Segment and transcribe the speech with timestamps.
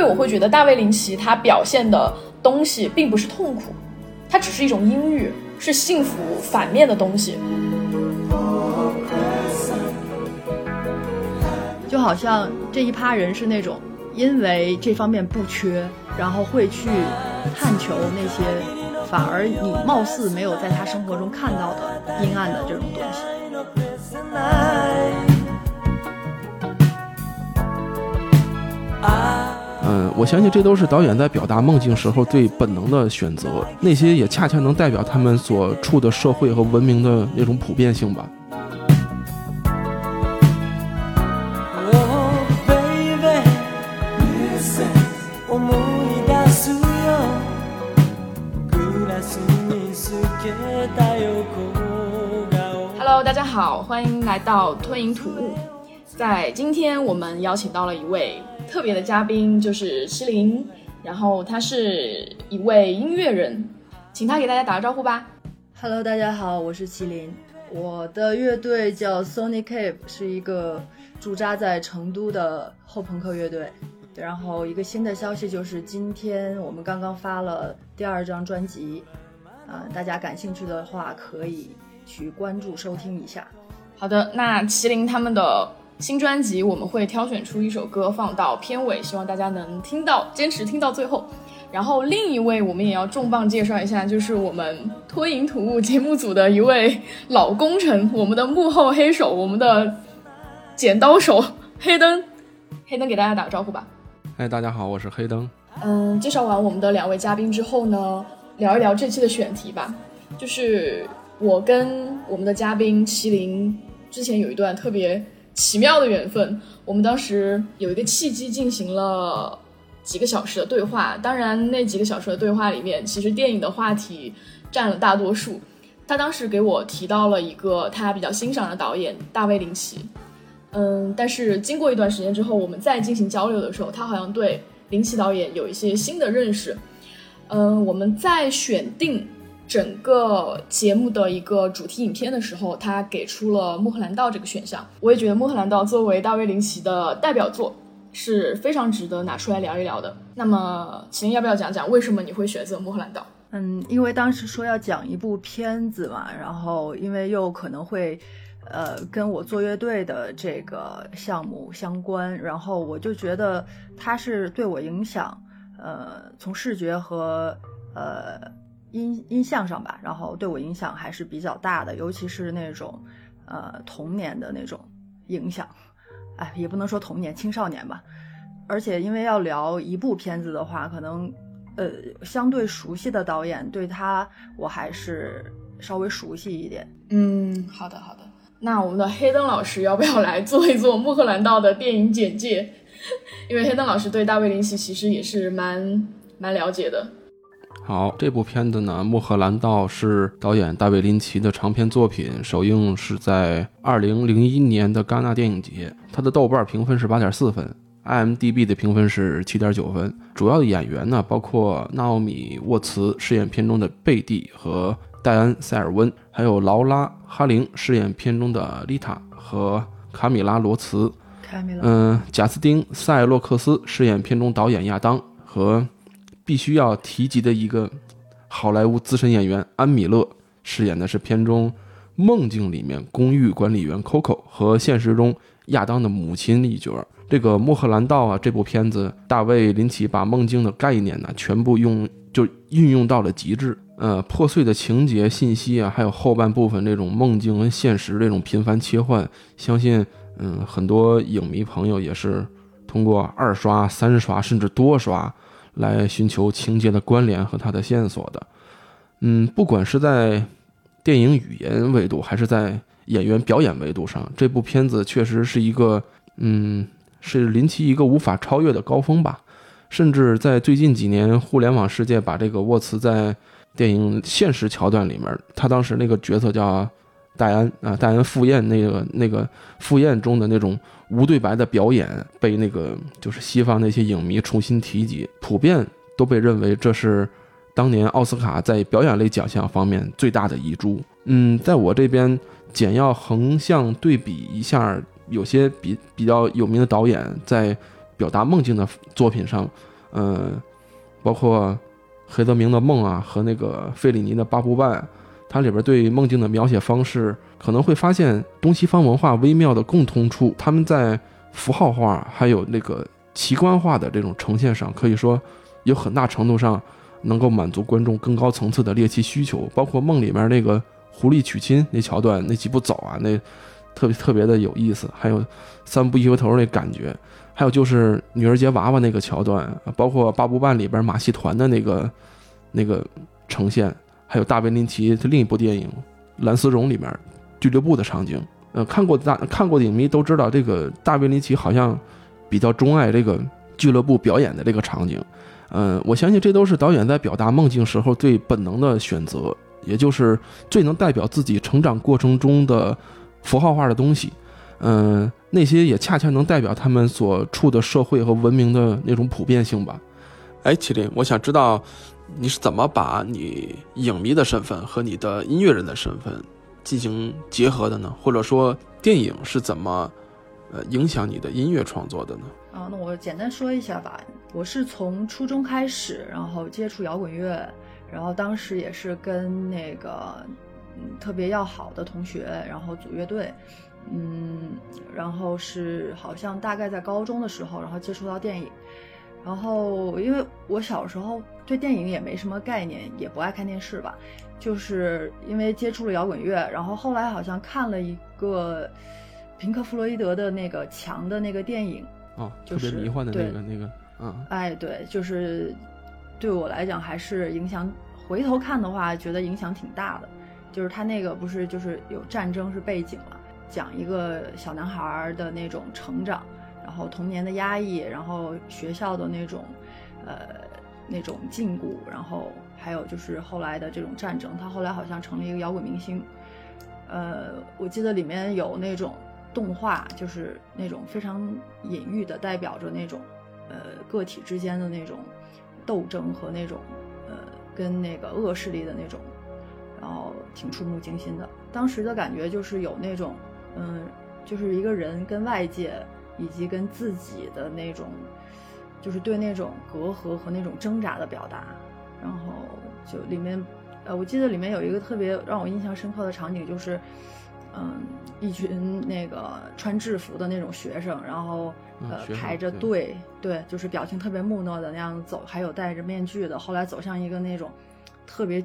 [0.00, 3.74] 为我会觉得大卫林奇他表现的东西并不是痛苦，
[4.28, 7.38] 他只是一种阴郁，是幸福反面的东西。
[11.88, 13.80] 就好像这一趴人是那种
[14.14, 15.86] 因为这方面不缺，
[16.16, 16.88] 然后会去
[17.58, 18.42] 探求那些
[19.10, 23.22] 反而你貌似没有在他生活中看到的阴暗的这种东西。
[29.89, 38.25] 嗯，我相信这都是导演在表达梦境时候最本能的选择，那些也恰恰能代表他们所处的社会和文明的那种普遍性吧。
[41.77, 42.33] Oh
[42.67, 43.43] baby
[44.59, 44.85] 思い
[46.25, 46.79] 出すよ
[48.71, 49.37] グラス
[49.69, 50.45] に透け
[50.95, 55.53] た横顔 Hello，大家好，欢迎来到吞云吐雾。
[56.17, 60.64] 在今天，我们邀请到了一位 特别的嘉宾，就是麒麟，
[61.02, 63.68] 然后他是一位音乐人，
[64.12, 65.26] 请他给大家打个招呼吧。
[65.80, 67.34] Hello，大家好，我是麒麟，
[67.72, 70.80] 我的乐队叫 Sony Cave，是一个
[71.18, 73.72] 驻扎在成都的后朋克乐队。
[74.14, 79.02] 然后一个新的消息就是，今天我们刚刚发了第二张专辑，
[79.66, 81.72] 啊、大家感兴趣的话可以
[82.06, 83.48] 去关注收听一下。
[83.98, 85.68] 好的，那麒麟他们的
[86.00, 91.26] 新专辑，我们会挑选出一首歌放到片尾，希望大家能听到，坚持听到最后。
[91.70, 99.94] 然后另一位我们也要重磅介绍一下，就是我们脱颖吐雾节目组的一位老功臣，我们的幕后黑手，我们的
[100.74, 101.44] 剪刀手
[101.78, 102.24] 黑灯。
[102.86, 103.86] 黑灯给大家打个招呼吧。
[104.38, 105.48] 嗨，大家好，我是黑灯。
[105.82, 108.24] 嗯，介绍完我们的两位嘉宾之后呢，
[108.56, 109.94] 聊一聊这期的选题吧。
[110.38, 111.06] 就是
[111.38, 113.78] 我跟我们的嘉宾麒麟
[114.10, 115.22] 之前有一段特别
[115.54, 119.58] 奇妙的缘分，我们当时有一个契机进行了
[120.02, 121.16] 几个小时的对话。
[121.18, 124.32] 当然，那几个小时的对话里面，其实电影的话题
[124.70, 125.60] 占了大多数。
[126.06, 129.98] 他当时给我提到了一个他比较欣赏的导演大卫林奇，
[130.72, 136.76] 嗯，但是经过一段时间之后，我们再进行交流的时候，他好像对林奇导演有一些新的认识。
[137.46, 139.24] 嗯，我们在选定
[139.70, 144.84] 整个节目的一个主题影片的时候，他给出了《穆赫兰道》这个选项。
[144.98, 147.72] 我也觉得《穆赫兰道》作为大卫林奇的代表作，
[148.10, 150.16] 是非常值得拿出来聊一聊的。
[150.34, 153.20] 那么，麒麟要不要讲讲为什么你会选择《穆赫兰道》？
[153.52, 158.18] 嗯，因为当时说要讲一部片子嘛，然后因为又可能会，
[158.68, 163.64] 呃，跟我做乐队的这个项目相关，然后我就觉得
[163.96, 165.40] 它是对我影响，
[165.78, 167.56] 呃，从视觉和
[167.94, 168.40] 呃
[168.92, 172.98] 音音像上吧，然后对我影响还是比较大的，尤其是那种
[173.46, 174.80] 呃童年的那种
[175.28, 175.68] 影响，
[176.36, 178.02] 哎，也不能说童年，青少年吧，
[178.68, 181.32] 而且因为要聊一部片子的话，可能。
[181.76, 181.88] 呃，
[182.22, 184.28] 相对熟悉的导演，对他
[184.58, 186.86] 我还是稍微熟悉一点。
[187.10, 188.20] 嗯，好的好的。
[188.58, 192.74] 那我们的黑灯老师要不要来做一做《穆赫兰道》的电影简介？
[193.48, 196.06] 因为黑灯老师对大卫林奇其实也是蛮
[196.38, 197.06] 蛮了解的。
[197.82, 207.68] 好，这部片子呢，《穆赫兰道》是导演大卫林奇的长篇作品，首映是在二零零一年的戛纳电影节，它的豆瓣评分是八点四分。
[208.04, 221.12] IMDB 的评分是七点九分，主要的演员呢包括纳奥米·沃茨饰演片中的贝蒂和戴安·塞尔温，还有劳拉·哈林饰演片中的丽塔和卡米拉·罗茨。
[221.82, 225.84] 嗯，贾斯汀·塞洛克斯饰演片中导演亚当和
[226.50, 227.88] 必须要提及的一个
[228.48, 230.28] 好莱坞资深演员安米勒
[230.64, 231.72] 饰演的是片中
[232.16, 235.32] 梦境里面公寓管理员 Coco 和现实中
[235.66, 237.06] 亚当的母亲一角。
[237.28, 243.78] 这个《穆赫兰道》啊，这部片子，大卫林奇把梦境的概念呢，全部用就运用到了极致。
[243.96, 249.24] 呃，破碎的情节、信息啊，还有后半部分这种梦境跟现实这种频繁切换，
[249.56, 250.04] 相信
[250.38, 252.44] 嗯，很多影迷朋友也是
[252.88, 255.32] 通过二刷、三刷甚至多刷
[255.74, 258.46] 来寻求情节的关联和它的线索的。
[259.20, 260.44] 嗯，不管是在
[261.02, 266.02] 电影语言维度，还是在演员表演维度上，这部片子确实是一个
[266.36, 266.86] 嗯。
[267.22, 269.38] 是林奇一个无法超越的高峰吧，
[269.90, 273.36] 甚至在最近几年，互联网世界把这个沃茨在
[273.76, 276.88] 电影现实桥段里面，他当时那个角色叫
[277.40, 279.48] 戴安啊，戴安赴宴那个那个
[279.78, 280.78] 赴宴中的那种
[281.08, 282.06] 无对白的表演，
[282.38, 285.86] 被那个就是西方那些影迷重新提及，普遍
[286.18, 287.26] 都被认为这是
[287.74, 291.00] 当年奥斯卡在表演类奖项方面最大的遗珠。
[291.24, 292.38] 嗯，在我这边
[292.72, 295.00] 简要横向对比一下。
[295.30, 297.76] 有些比比较有名的导演在
[298.16, 298.84] 表达梦境的
[299.14, 299.64] 作品上，
[300.10, 300.60] 嗯，
[301.22, 301.78] 包括
[302.26, 304.98] 黑泽明的《梦》啊和那个费里尼的《八部半》，
[305.52, 310.54] 它里边对梦境的描写方式，可能会发现东西方文化微妙的共通处。
[310.56, 311.18] 他们在
[311.50, 313.04] 符号化还有那个
[313.34, 315.42] 奇观化的这种呈现上，可以说
[315.82, 316.80] 有很大程度上
[317.22, 319.68] 能够满足观众更高层次的猎奇需求。
[319.74, 320.80] 包括梦里面那个
[321.10, 323.36] 狐狸娶亲那桥段，那几步走啊，那
[323.92, 325.10] 特别特别的有意思。
[325.12, 325.44] 还有
[325.84, 327.12] 三步一回头那感觉，
[327.52, 332.08] 还有就是女儿节娃娃那个桥段，包括八部半里边马戏团的那个
[332.70, 333.04] 那个
[333.48, 333.92] 呈现，
[334.32, 335.88] 还有大卫林奇他另一部电影
[336.44, 337.12] 《蓝丝绒》里面
[337.58, 338.40] 俱乐部的场景。
[338.70, 341.98] 呃，看过大看过的影迷都知道，这个大卫林奇好像
[342.48, 343.36] 比较钟爱这个
[343.76, 345.20] 俱乐部表演的这个场景。
[345.70, 349.52] 嗯、我相信这都是导演在表达梦境时候最本能的选择，
[349.84, 350.38] 也就是
[350.70, 352.96] 最能代表自己成长过程中的
[353.42, 354.32] 符号化的东西。
[354.78, 360.00] 嗯、那些也恰恰能代表他们所处的社会和文明的那种普遍性吧。
[360.62, 361.82] 哎，麒麟，我想知道
[362.38, 366.42] 你是怎么把你影迷的身份和你的音乐人的身份
[366.82, 368.14] 进行结合的呢？
[368.22, 370.10] 或者说，电影是怎么
[370.72, 372.42] 呃影响你的音乐创作的呢？
[372.72, 374.20] 啊，那我简单说一下吧。
[374.52, 377.68] 我是从初中开始，然后接触摇滚乐，
[378.10, 380.34] 然后当时也是跟那个
[380.96, 383.52] 嗯特别要好的同学，然后组乐队，
[384.10, 384.70] 嗯，
[385.14, 388.68] 然后是好像大概在高中的时候，然后接触到电影，
[389.44, 391.40] 然后因为我小时候
[391.70, 394.18] 对电影也没什么概念，也不爱看电视吧，
[394.58, 398.90] 就是因为接触了摇滚乐，然后后来好像看了一个
[399.56, 402.04] 平克·弗洛伊德的那个《墙》的那个电影。
[402.34, 403.88] 哦，就是特别迷幻的那对个那个，
[404.18, 405.72] 嗯哎，对，就是
[406.40, 407.88] 对我来讲还是影响。
[408.26, 410.28] 回头看的话，觉得影响挺大的。
[410.72, 413.36] 就是他那个不是就是有战争是背景嘛，
[413.68, 416.42] 讲一个小男孩儿的那种成长，
[416.82, 419.64] 然后童年的压抑，然后学校的那种
[420.26, 420.59] 呃
[421.10, 424.56] 那种禁锢，然后还有就是后来的这种战争。
[424.56, 426.22] 他后来好像成了一个摇滚明星。
[427.08, 429.14] 呃，我记得里面有那种
[429.52, 431.52] 动画，就是那种非常
[431.82, 433.20] 隐喻的，代表着那种
[433.68, 433.76] 呃
[434.08, 435.18] 个体之间的那种
[435.84, 436.78] 斗争和那种
[437.28, 437.34] 呃
[437.74, 439.18] 跟那个恶势力的那种，
[440.00, 441.48] 然后挺触目惊心的。
[441.72, 443.34] 当时的感觉就是有那种
[443.76, 444.06] 嗯，
[444.44, 446.06] 就是一个人跟外界
[446.38, 448.06] 以及跟自己的那种，
[449.00, 451.64] 就是对那种隔阂和那种挣扎的表达。
[452.22, 452.52] 然后
[453.10, 453.64] 就里面，
[454.04, 457.00] 呃，我记得里面有一个特别让我印象深刻的场景，就是，
[457.74, 458.02] 嗯，
[458.40, 467.70] 一群那个穿制服的那种学生，然后呃嗯排着对队，对，就是表情特别木讷的那样走，还有戴着面具的，后来走向一个那种
[468.26, 468.62] 特别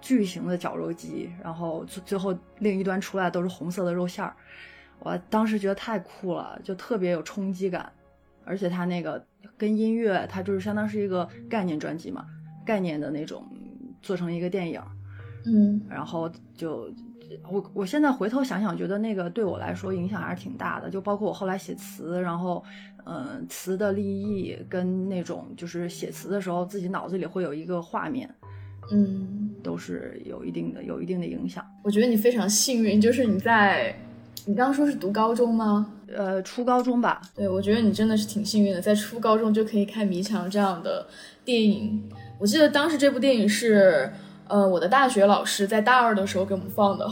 [0.00, 4.34] 巨型的绞肉机，然后最最后另一端出来都是红色的肉馅儿，
[4.98, 7.92] 我当时觉得太酷了，就特别有冲击感，
[8.46, 9.22] 而且它那个
[9.58, 12.24] 跟音乐，它就是相当是一个概念专辑嘛，
[12.64, 13.44] 概念的那种
[14.00, 14.80] 做成一个电影，
[15.44, 16.88] 嗯然后就
[17.50, 22.64] 我我现在回头想想，觉得那个对我来说影响还是挺大的，就包括我后来写词，然后
[23.04, 28.32] 嗯、呃词的立意跟那种就是写词的时候自己脑子里会有一个画面，
[28.92, 31.66] 嗯，都是有一定的有一定的影响。
[31.82, 33.92] 我觉得你非常幸运，就是你在
[34.48, 35.86] 你刚刚说是读高中吗？
[36.14, 41.04] 呃，初高中吧，对，我觉得你真的是挺幸运的，在初高中就可以看《迷墙》这样的
[41.44, 42.00] 电影。
[42.38, 44.08] 我记得当时这部电影是，
[44.46, 47.04] 呃，我的大学老师在大二的时候给我们放的。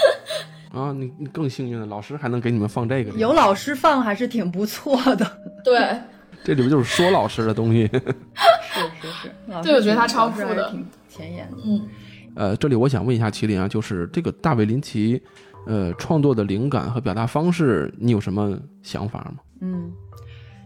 [0.70, 5.26] 啊，你你更幸运了，老师还能给你们放这个，有老师放还是挺不错的。
[5.64, 5.80] 对，
[6.44, 7.88] 这里边就是说老师的东西。
[8.70, 11.56] 是是是，老师对我觉得他超酷的挺前沿的。
[11.64, 11.88] 嗯
[12.36, 15.20] 呃，这里我想问一下麒麟啊，就是这个大卫林奇，
[15.68, 19.42] 呃，创作的灵感和表达方式，你有什么想法吗？
[19.60, 19.92] 嗯，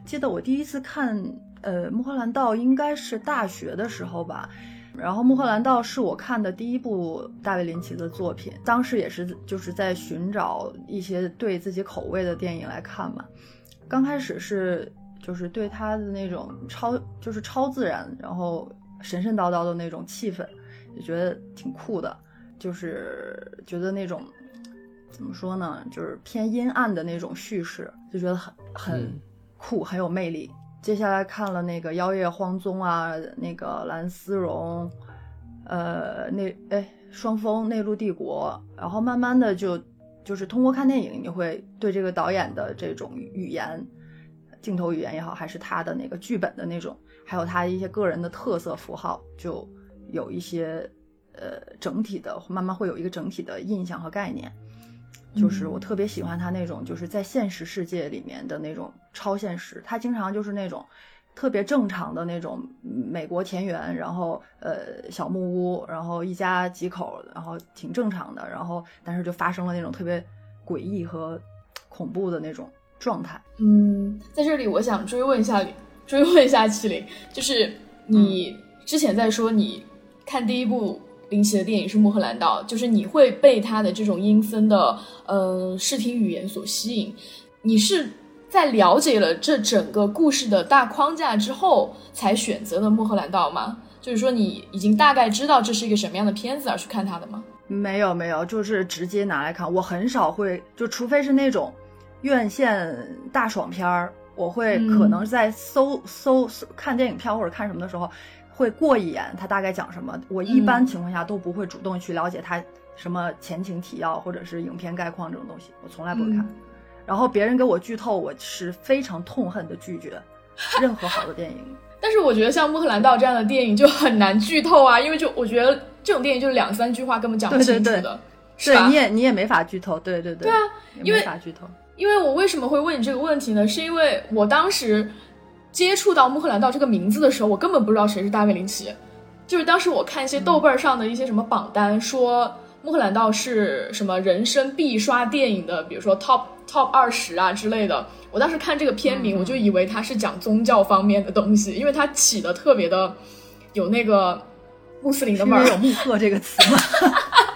[0.04, 1.20] 记得我第一次看
[1.62, 4.48] 呃《穆赫兰道》应该是大学的时候吧。
[4.96, 13.24] 然后《穆赫兰道》是我看的第一部大卫林奇的作品，当时也是就是在寻找一些对自己口味的电影来看嘛。
[13.88, 20.46] 刚开始是就是对他的那种超就是超自然，然后神神叨叨的那种气氛，
[20.94, 22.16] 也觉得挺酷的，
[22.58, 24.22] 就是觉得那种
[25.12, 29.20] 怎么说呢，就是偏阴暗的那种叙事，就觉得很很嗯
[29.58, 30.50] 酷，很有魅力。
[30.80, 34.90] 接下来看了那个《妖夜荒踪》啊，那个《蓝丝绒》，
[35.66, 39.80] 呃，那哎双峰内陆帝国，然后慢慢的就
[40.24, 43.86] 就是通过看电影，你会对这个导演的这种语言、
[44.60, 49.68] 镜头语言也好，还是他的那个剧本的那种，还有他一些个人的特色符号，就
[50.08, 50.90] 有一些
[51.34, 54.52] 呃整体的，慢慢会有一个整体的印象和概念。
[55.34, 59.82] 就是我特别喜欢他那种，就是在现实世界里面的那种超现实。
[59.84, 60.84] 他经常就是那种
[61.34, 70.22] 特别正常的那种美国田园，然后呃小木屋，然后一家几口，然后挺正常的，然后但是就发生了那种特别
[70.66, 71.40] 诡异和
[71.88, 73.40] 恐怖的那种状态。
[73.58, 75.66] 嗯，在这里我想追问一下，
[76.06, 77.72] 追问一下麒麟，就是
[78.06, 78.54] 你
[78.84, 79.82] 之前在说你
[80.26, 81.00] 看第一部
[81.32, 84.96] 林奇的电影是《穆赫兰道》，就是你会被他的这种阴森的
[85.26, 87.14] 呃视听语言所吸引，
[87.62, 88.10] 你是
[88.48, 93.78] 在了解了这整个故事的大框架之后才选择的《穆赫兰道》吗？
[94.00, 97.42] 就是说你已经大概知道这是一个什么样的片子而去看它的吗？
[97.66, 99.72] 没有没有，就是直接拿来看。
[99.72, 101.72] 我很少会，就除非是那种
[102.20, 108.10] 院线大爽片儿，我会嗯可能在搜、搜搜看电影票或者看什么的时候，
[108.54, 110.20] 会过一眼他大概讲什么。
[110.28, 112.62] 我一般嗯情况下都不会主动去了解他
[112.94, 116.38] 什么前情提要或者是影片概况这种东西，我从来不会看。
[116.40, 116.54] 嗯
[117.04, 120.22] 然后别人给我剧透，我是非常痛恨的拒绝
[120.80, 121.58] 任何好的电影。
[122.00, 128.20] 但是我觉得像《穆赫兰道》这样的电影就很难剧透啊，因为就我觉得这种电影就是两三句话根本讲不对对对清楚的，
[128.56, 128.94] 是吧对你？
[128.94, 130.48] 也你也没法剧透，对对对。
[130.48, 130.58] 对啊，
[130.94, 131.66] 也因为没法剧透。
[131.96, 133.66] 因为我为什么会问你这个问题呢？
[133.66, 135.10] 是因为我当时
[135.72, 138.92] 接触到穆赫兰道这个名字的时候，我根本不知道谁是大卫林奇。
[139.46, 148.06] 就是当时我看一些豆瓣上的一些什么榜单，说穆赫兰道是什么人生必刷电影的，比如说 top top 二十啊之类的。
[148.30, 153.14] 我当时看这个片名，我就以为它是讲宗教方面的东西，因为它起的特别的
[153.72, 154.40] 有那个
[155.02, 155.66] 穆斯林的味儿。
[155.66, 156.78] 有穆赫这个词嘛。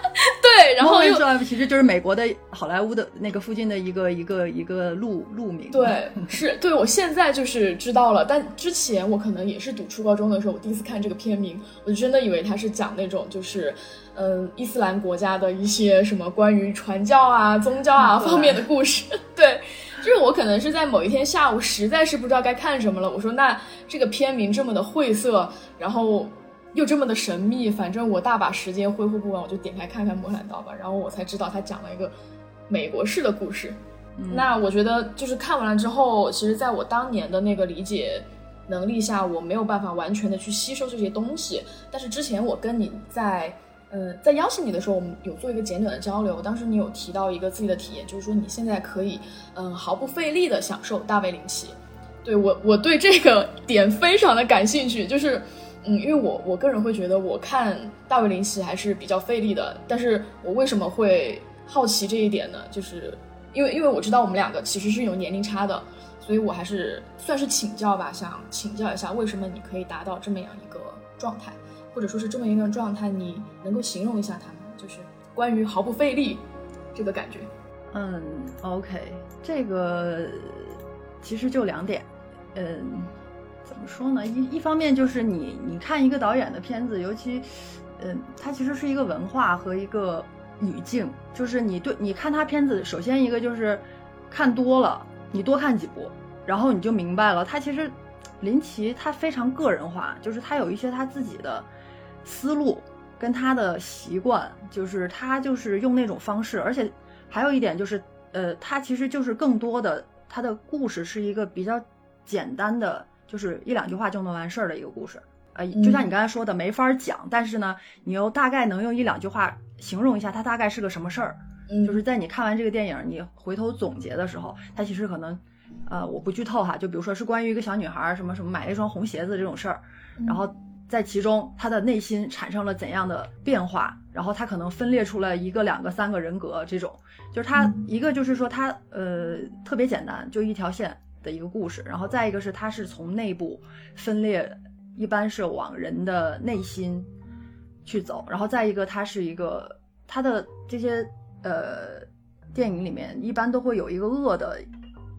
[0.57, 5.69] 对，然后又其实就是美国的好莱坞的那个附近的一个一个一个路路名。
[5.71, 13.71] 对，是对我现在就是知道了，但之前我可能也是读初高中的时候，我第一次看这个片名，我就真的以为它是讲那种就是，
[14.15, 19.03] 嗯，伊斯兰国家的一些什么关于传教啊、宗教啊方面的故事。
[19.35, 19.59] 对，
[19.97, 23.55] 就是我可能是在某一天下午实在是不知道该看什么了，我说那
[23.87, 25.47] 这个片名这么的晦涩，
[25.77, 26.27] 然后。
[26.73, 30.73] 又这么的神秘，反正我大把时间挥霍不完，我就点开看看《莫兰道》吧。
[30.77, 32.11] 然后我才知道他讲了一个
[32.67, 33.73] 美国式的故事。
[34.19, 38.21] 嗯那我觉得就是看完了之后，其实在我当年的那个理解
[38.67, 41.63] 能力下，我没有办法完全的去吸收这些东西。
[41.91, 43.53] 但是之前我跟你在，
[43.91, 46.41] 嗯、在邀请你的时候，我们有做一个简短的交流。
[46.41, 49.19] 当时你有提到一个自己的体验，就是说你现在可以，
[49.55, 51.67] 嗯、毫不费力的享受大卫林奇。
[52.23, 55.41] 对我，我对这个点非常的感兴趣，就是。
[55.87, 57.77] 嗯，因为我我个人会觉得我看
[58.07, 62.59] 大卫林奇还是比较费力的，但是我为什么会好奇这一点呢？
[62.69, 63.17] 就是
[63.53, 65.81] 因为因为我知道我们两个其实是有年龄差的，
[66.19, 70.79] 所以我还是算是请教吧，想请教一下为什么你可以达到这么样一个
[71.17, 71.53] 状态，
[71.93, 74.73] 或者说是这么一个状态，你能够形容一下它吗？
[74.77, 74.99] 就是
[75.33, 76.37] 关于毫不费力
[76.93, 77.39] 这个感觉。
[77.93, 78.21] 嗯
[78.61, 78.99] ，OK，
[79.41, 80.27] 这个
[81.21, 82.03] 其实就两点，
[82.55, 83.01] 嗯，
[83.77, 84.25] 怎么说呢？
[84.25, 87.43] 一一方面就是你你看一个导演的片子，尤其，
[88.01, 90.25] 嗯，它其实是一个文化和一个
[90.61, 93.79] 语境，就是你对你看他片子，首先一个就是
[94.31, 96.09] 看多了，你多看几部，
[96.43, 97.89] 然后你就明白了，他其实
[98.41, 101.63] 林奇他非常个人化，就是他有一些他自己的
[102.25, 102.81] 思路
[103.19, 106.91] 跟他的习惯，就是他就是用那种方式，而且
[107.29, 111.79] 还有一点就是，呃，他其实就是更多的他的故事是一个比较
[112.25, 115.21] 简单的，就是一两句话就能完事儿的一个故事。
[115.53, 121.35] 呃，就像你刚才说的，没法讲，但是呢，你又大概能用一两句话形容一下它大概是个什么事儿。
[121.69, 125.37] 嗯，就是在你看完这个电影，你回头总结的时候，它其实可能，
[125.89, 129.81] 呃，我不剧透哈，就比如说是关于一个小女孩儿什么什么买了一双红鞋子这种事儿，
[130.27, 130.55] 然后
[130.87, 136.95] 在其中她的内心产生了怎样的变化，然后她可能分裂出了一个、两个、三个人格这种，
[137.33, 143.61] 就是她嗯一个就是说她呃特别简单，就一条线的一个故事，然后再一个是它是从内部
[143.95, 144.49] 分裂，
[144.95, 147.03] 一般是往人的内心
[147.85, 151.05] 去走，然后再一个它是一个它的这些
[151.43, 152.05] 呃
[152.53, 154.59] 电影里面一般都会有一个恶的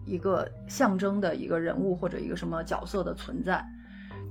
[0.05, 3.63] 一个象征的一个人物或者一个什么角色的存在，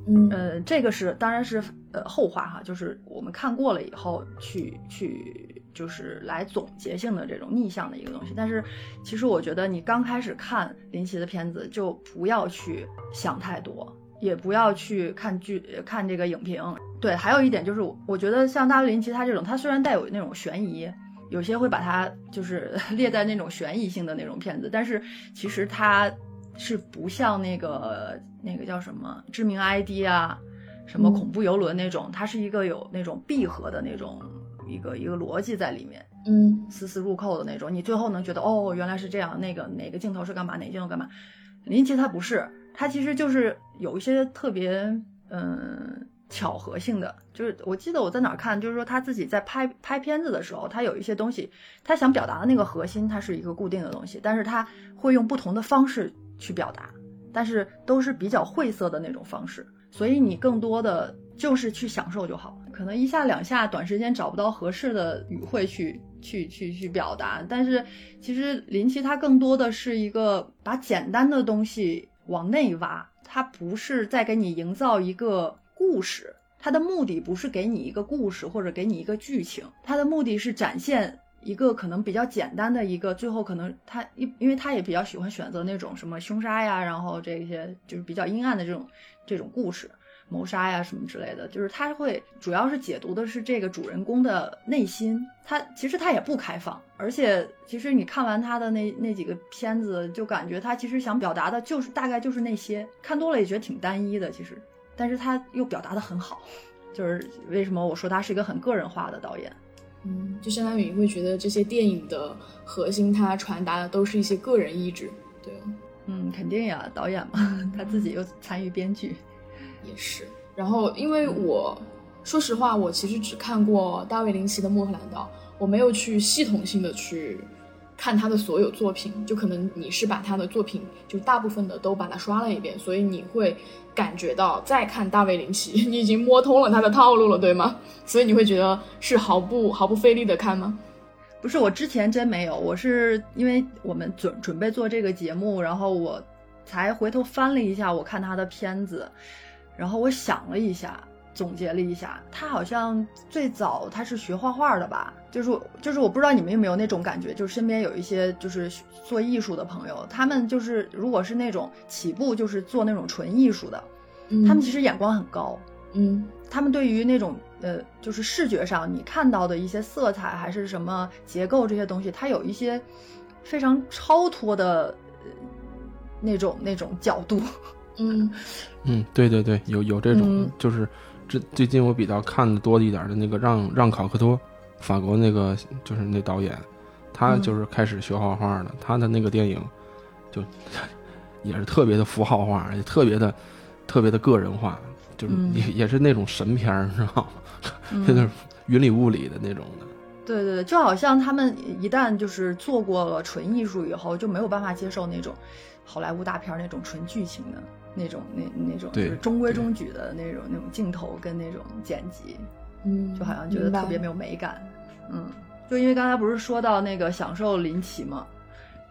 [0.07, 0.29] 嗯。
[0.31, 8.33] 呃，这个是当然是呃后话哈，就是我们看过了以后去去就是来总结性的这种逆向的一个东西。
[8.37, 8.63] 但是
[9.05, 16.63] 其实我觉得你刚开始看林奇的片子就不要去想太多，也不要去看剧看这个影评。
[17.01, 20.91] 对，还有一点就是，我觉得像大卫林奇他这种，他虽然带有那种悬疑。
[21.31, 24.99] 有些会把它就是 列在那种悬疑性的那种片子，但是
[25.35, 26.11] 其实它
[26.57, 30.39] 是不像那个那个叫什么知名 ID 啊，
[30.87, 34.19] 什么嗯恐怖游轮那种，它是一个有那种闭合的那种
[34.69, 36.67] 一个一个逻辑在里面，嗯。
[36.71, 41.09] 丝丝入扣的那种，你最后能觉得哦原来是这样，那个哪个镜头是干嘛，哪个镜头干嘛，
[41.65, 51.51] 林奇他不是，他其实就是有一些特别嗯巧合性的，就是我记得我在哪儿看，就是说他自己在拍拍片子的时候，他有一些东西，
[51.83, 56.91] 他想表达的那个核心，它是一个固定的东西，但是他会用不同的方式去表达，
[57.33, 67.85] 但是都是比较晦涩的那种方式，所以你更多的就是去享受就好，可能一下两下，短时间找不到合适的语汇去去去去表达，但是
[68.20, 88.87] 其实林奇他更多的是一个把简单的东西往内挖，他不是在给你营造一个故事，他的目的不是给你一个故事或者给你一个剧情，他的目的是展现一个可能比较简单的一个，最后可能他因因为他也比较喜欢选择那种什么凶杀呀，然后这些就是比较阴暗的这种
[89.26, 89.90] 这种故事。
[90.28, 104.61] 谋杀呀什么之类的，就是他会主要是解读的是这个主人公的内心，他其实他也不开放，而且其实你看完他的那那几个片子，就感觉他其实想表达的就是大概就是那些，看多了也觉得挺单一的，其实，
[104.97, 106.42] 但是他又表达的很好，
[106.92, 109.52] 就是为什么我说他是一个很个人化的导演。
[110.04, 115.11] 嗯，就相当于你会觉得这些电影的核心，它传达的都是一些个人意志，
[115.42, 115.75] 对吗？
[116.06, 119.16] 嗯，肯定呀，导演嘛， 他自己又参与编剧。
[119.90, 121.76] 也是，然后因为我
[122.25, 127.40] 说实话，我其实只看过大卫林奇的《莫赫兰道》，我没有去系统性的去
[127.97, 129.12] 看他的所有作品。
[129.26, 133.57] 就可能你是把他的作品，就大部分的都把它刷了一遍，所以你会
[133.95, 137.76] 感觉到再看大卫林奇， 你已经摸通了他的套路了，对吗？
[138.04, 140.78] 所以你会觉得是毫不毫不费力的看吗？
[141.40, 146.23] 不是，我之前真没有，我是因为我们准准备做这个节目，然后我
[146.66, 149.09] 才回头翻了一下，我看他的片子。
[149.78, 151.00] 然后我想了一下，
[151.32, 155.14] 总结了一下，他好像最早他是学画画的吧？
[155.30, 158.68] 就是就是我不知道你们有没有那种感觉，就是身边有一些就是
[159.04, 163.84] 做艺术的朋友，他们就是如果是那种起步就是做那种纯艺术的，
[164.47, 165.56] 他们其实眼光很高，
[165.93, 172.80] 嗯，他们对于那种呃就是视觉上你看到的一些色彩还是什么结构这些东西，他有一些
[173.45, 174.93] 非常超脱的
[176.21, 177.41] 那种那种角度。
[177.99, 178.30] 嗯
[178.84, 180.89] 嗯，对对对，有有这种，就是
[181.28, 184.39] 这最近我比较看的多一点的那个让让考克托，
[184.80, 186.56] 法国那个就是那导演，
[187.13, 189.61] 他就是开始学画画的，他的那个电影
[190.30, 190.43] 就
[191.43, 193.34] 也是特别的符号化，也特别的
[193.87, 194.78] 特别的个人化，
[195.17, 198.04] 就是也也是那种神片儿，知道吗？
[198.06, 198.28] 就是
[198.67, 199.87] 云里雾里的那种的。
[200.25, 205.34] 对对对，就好像他们一旦就是做过了纯艺术以后，就没有办法接受那种
[205.84, 207.58] 好莱坞大片那种纯剧情的。
[207.99, 212.37] 那种那那种就是中规中矩的那种那种镜头跟那种剪辑，
[212.84, 214.65] 嗯，就好像觉得特别没有美感，
[215.11, 215.26] 嗯，
[215.69, 218.25] 就因为刚才不是说到那个享受林奇嘛，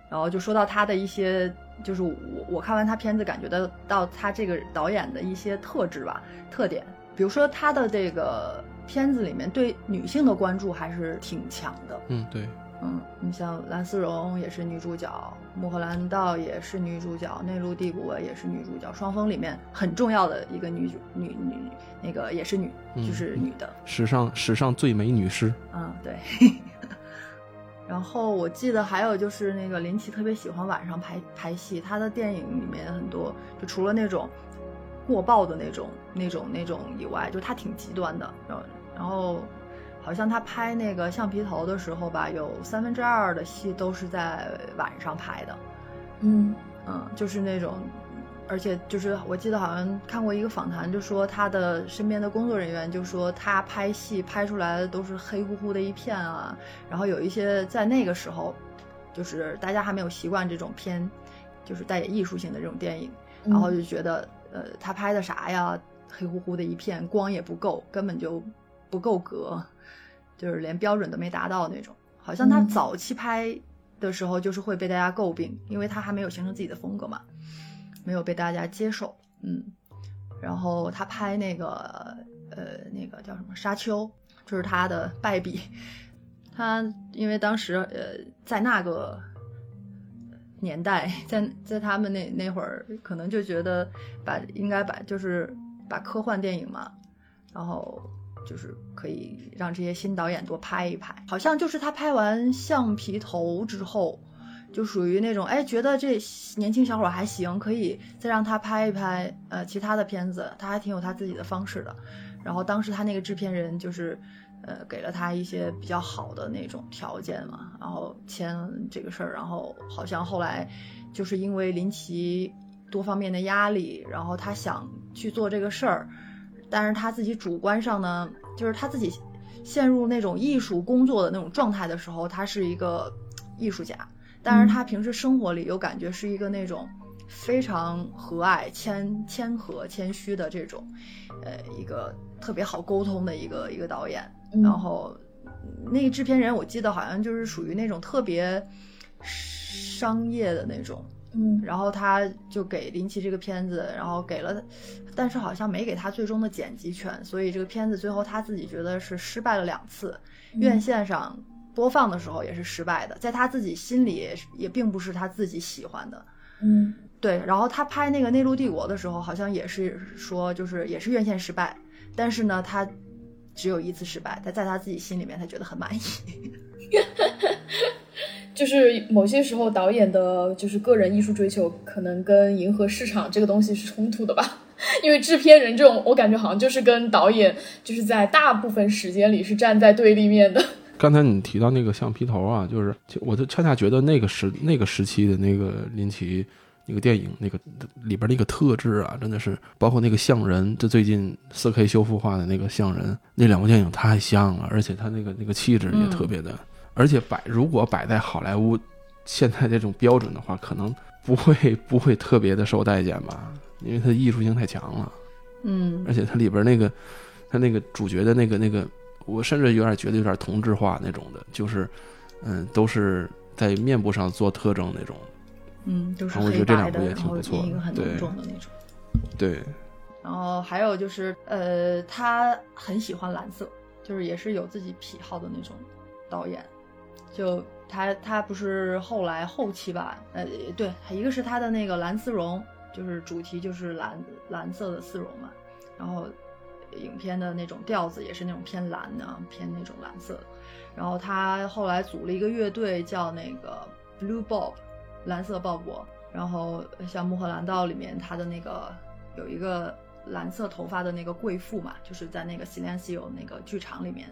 [0.10, 1.52] 然后就说到他的一些，
[1.84, 2.14] 就是我
[2.50, 12.48] 我看完他片子感觉到到他这个导演的一些特质吧特点，比如说他的这个片子里面对女性的关注还是挺强的，嗯，对。
[12.80, 15.12] 嗯，你像蓝丝绒也是女主角，
[15.56, 21.56] 穆赫兰道也是女主角，内陆帝国也是女主角，双峰里面很重要的一个女主女女
[22.04, 25.52] 那个也是女，就是女的，史上史上最美女尸。
[25.74, 26.18] 嗯，对。
[27.88, 34.30] 然后我记得还有就是那个林奇特别喜欢晚上排排戏，他的电影里面很多就除了那种
[35.08, 38.64] 过曝的那种那种那种以外，就他挺极端的，然后
[38.96, 39.42] 然后。
[40.08, 45.58] 好像他拍那个橡皮头的时候吧，有三分之二的戏都是在晚上拍的，
[46.22, 46.56] 嗯。
[46.90, 47.74] 嗯，就是那种，
[48.48, 56.58] 而且就是我记得好像看过一个访谈，就说他的身边的工作人员就说他拍戏拍出来的都是黑乎乎的一片啊，
[56.90, 58.56] 然后有一些在那个时候，
[59.14, 61.12] 就是大家还没有习惯这种偏，
[61.66, 63.12] 就是带点艺术性的这种电影，
[63.44, 65.78] 然后就觉得呃他拍的啥呀，
[66.10, 68.42] 黑乎乎的一片，光也不够，根本就
[68.90, 69.62] 不够格。
[70.38, 73.60] 就是连标准都没达到那种，好像他早期拍
[74.00, 77.22] 的时候就是会被大家诟病，因为他还没有形成自己的风格嘛，
[78.04, 79.18] 没有被大家接受。
[79.42, 79.64] 嗯，
[80.40, 82.16] 然后他拍那个
[82.52, 84.06] 呃那个叫什么《沙丘》，
[84.46, 85.60] 就是他的败笔。
[86.56, 89.20] 他因为当时呃在那个
[90.60, 93.90] 年代，在在他们那那会儿，可能就觉得
[94.24, 95.52] 把应该把就是
[95.90, 96.92] 把科幻电影嘛，
[97.54, 98.00] 然后。
[98.48, 104.20] 就是可以让这些新导演多拍一拍，好像就是他拍完《橡皮头》之后，
[104.72, 106.18] 就属于那种哎，觉得这
[106.56, 111.96] 年轻小伙还行，可以再让他拍一拍呃其他的片子，他还挺有他自己的方式的。
[112.44, 114.18] 然后当时他那个制片人就是
[114.62, 118.58] 呃给了他一些比较好的那种条件嘛，然后签
[118.90, 120.66] 这个事儿，然后好像后来
[121.14, 122.54] 就是因为林奇
[122.90, 126.08] 多方面的压力，然后他想去做这个事儿，
[126.70, 129.12] 但是他自己主观上呢，就是他自己
[129.64, 133.12] 陷入那种艺术工作的那种状态的时候，他是一个
[133.58, 133.96] 艺术家，
[134.42, 136.88] 但是他平时生活里又感觉是一个那种
[137.28, 140.88] 非常和蔼、谦谦和、谦虚的这种，
[141.44, 144.24] 呃，一个特别好沟通的一个一个导演。
[144.54, 145.14] 嗯然后
[145.92, 148.66] 那个制片人，我记得好像就是属于那种特别
[149.22, 151.04] 商业的那种。
[151.38, 154.62] 嗯然后他就给林奇这个片子，然后给了，
[155.16, 160.20] 但是好像没给他最终的剪辑权，所以这个片子最后他自己觉得是失败了两次，
[160.56, 161.38] 院线上
[161.76, 166.26] 播放的时候也是失败的，在他自己心里也也并不是他自己喜欢的。
[166.62, 171.76] 嗯对，然后他拍那个《内陆帝国》的时候，好像也是说，就是也是院线失败，
[172.16, 172.88] 但是呢，他
[173.56, 176.00] 只有一次失败，他在他自己心里面，他觉得很满意。
[178.54, 184.60] 就是某些时候导演的就是个人艺术追求，可能跟迎合市场这个东西是冲突的吧。
[185.04, 190.64] 因为制片人这种，我感觉好像就是跟导演就是在大部分时间里是站在对立面的。
[191.00, 196.46] 刚才你提到那个橡皮头啊，就是我就恰恰觉得那个时那个时期的那个林奇
[196.86, 197.60] 那个电影那个
[198.04, 206.58] 里边那个特质啊，真的是包括那个像人，这最近四 K 修复化的那个像人，那两部电影太像了，而且他那个那个气质也特别的，
[206.98, 208.78] 而且摆如果摆在好莱坞
[209.24, 215.12] 现在这种标准的话，可能不会不会特别的受待见吧，因为它的艺术性太强了。
[215.64, 216.92] 嗯而且它里边那个，
[217.50, 218.88] 它那个主角的那个那个，
[219.26, 221.90] 我甚至有点觉得有点同质化那种的，就是，
[222.44, 225.16] 嗯，都是在面部上做特征那种。
[225.86, 228.72] 嗯，都是我觉黑白的，得这两部也然后挺不错的阴影很对浓重的那种。
[229.38, 229.64] 对，
[230.24, 233.68] 然后还有就是，呃，他很喜欢蓝色，
[234.04, 235.76] 就是也是有自己癖好的那种
[236.30, 236.64] 导演。
[237.34, 242.64] 就他他不是后来后期吧，呃，对，一个是他的那个蓝丝绒，
[242.94, 245.52] 就是主题就是蓝蓝色的丝绒嘛，
[245.98, 246.28] 然后
[246.98, 250.44] 影片的那种调子也是那种偏蓝的，偏那种蓝色的。
[250.96, 253.88] 然后他后来组了一个乐队叫那个
[254.20, 254.74] Blue Bob，
[255.26, 256.04] 蓝色鲍勃。
[256.34, 258.94] 然后像《穆赫兰道》里面，他的那个
[259.38, 264.28] 有一个蓝色头发的那个贵妇嘛，就是在那个 Silencio 那个剧场里面，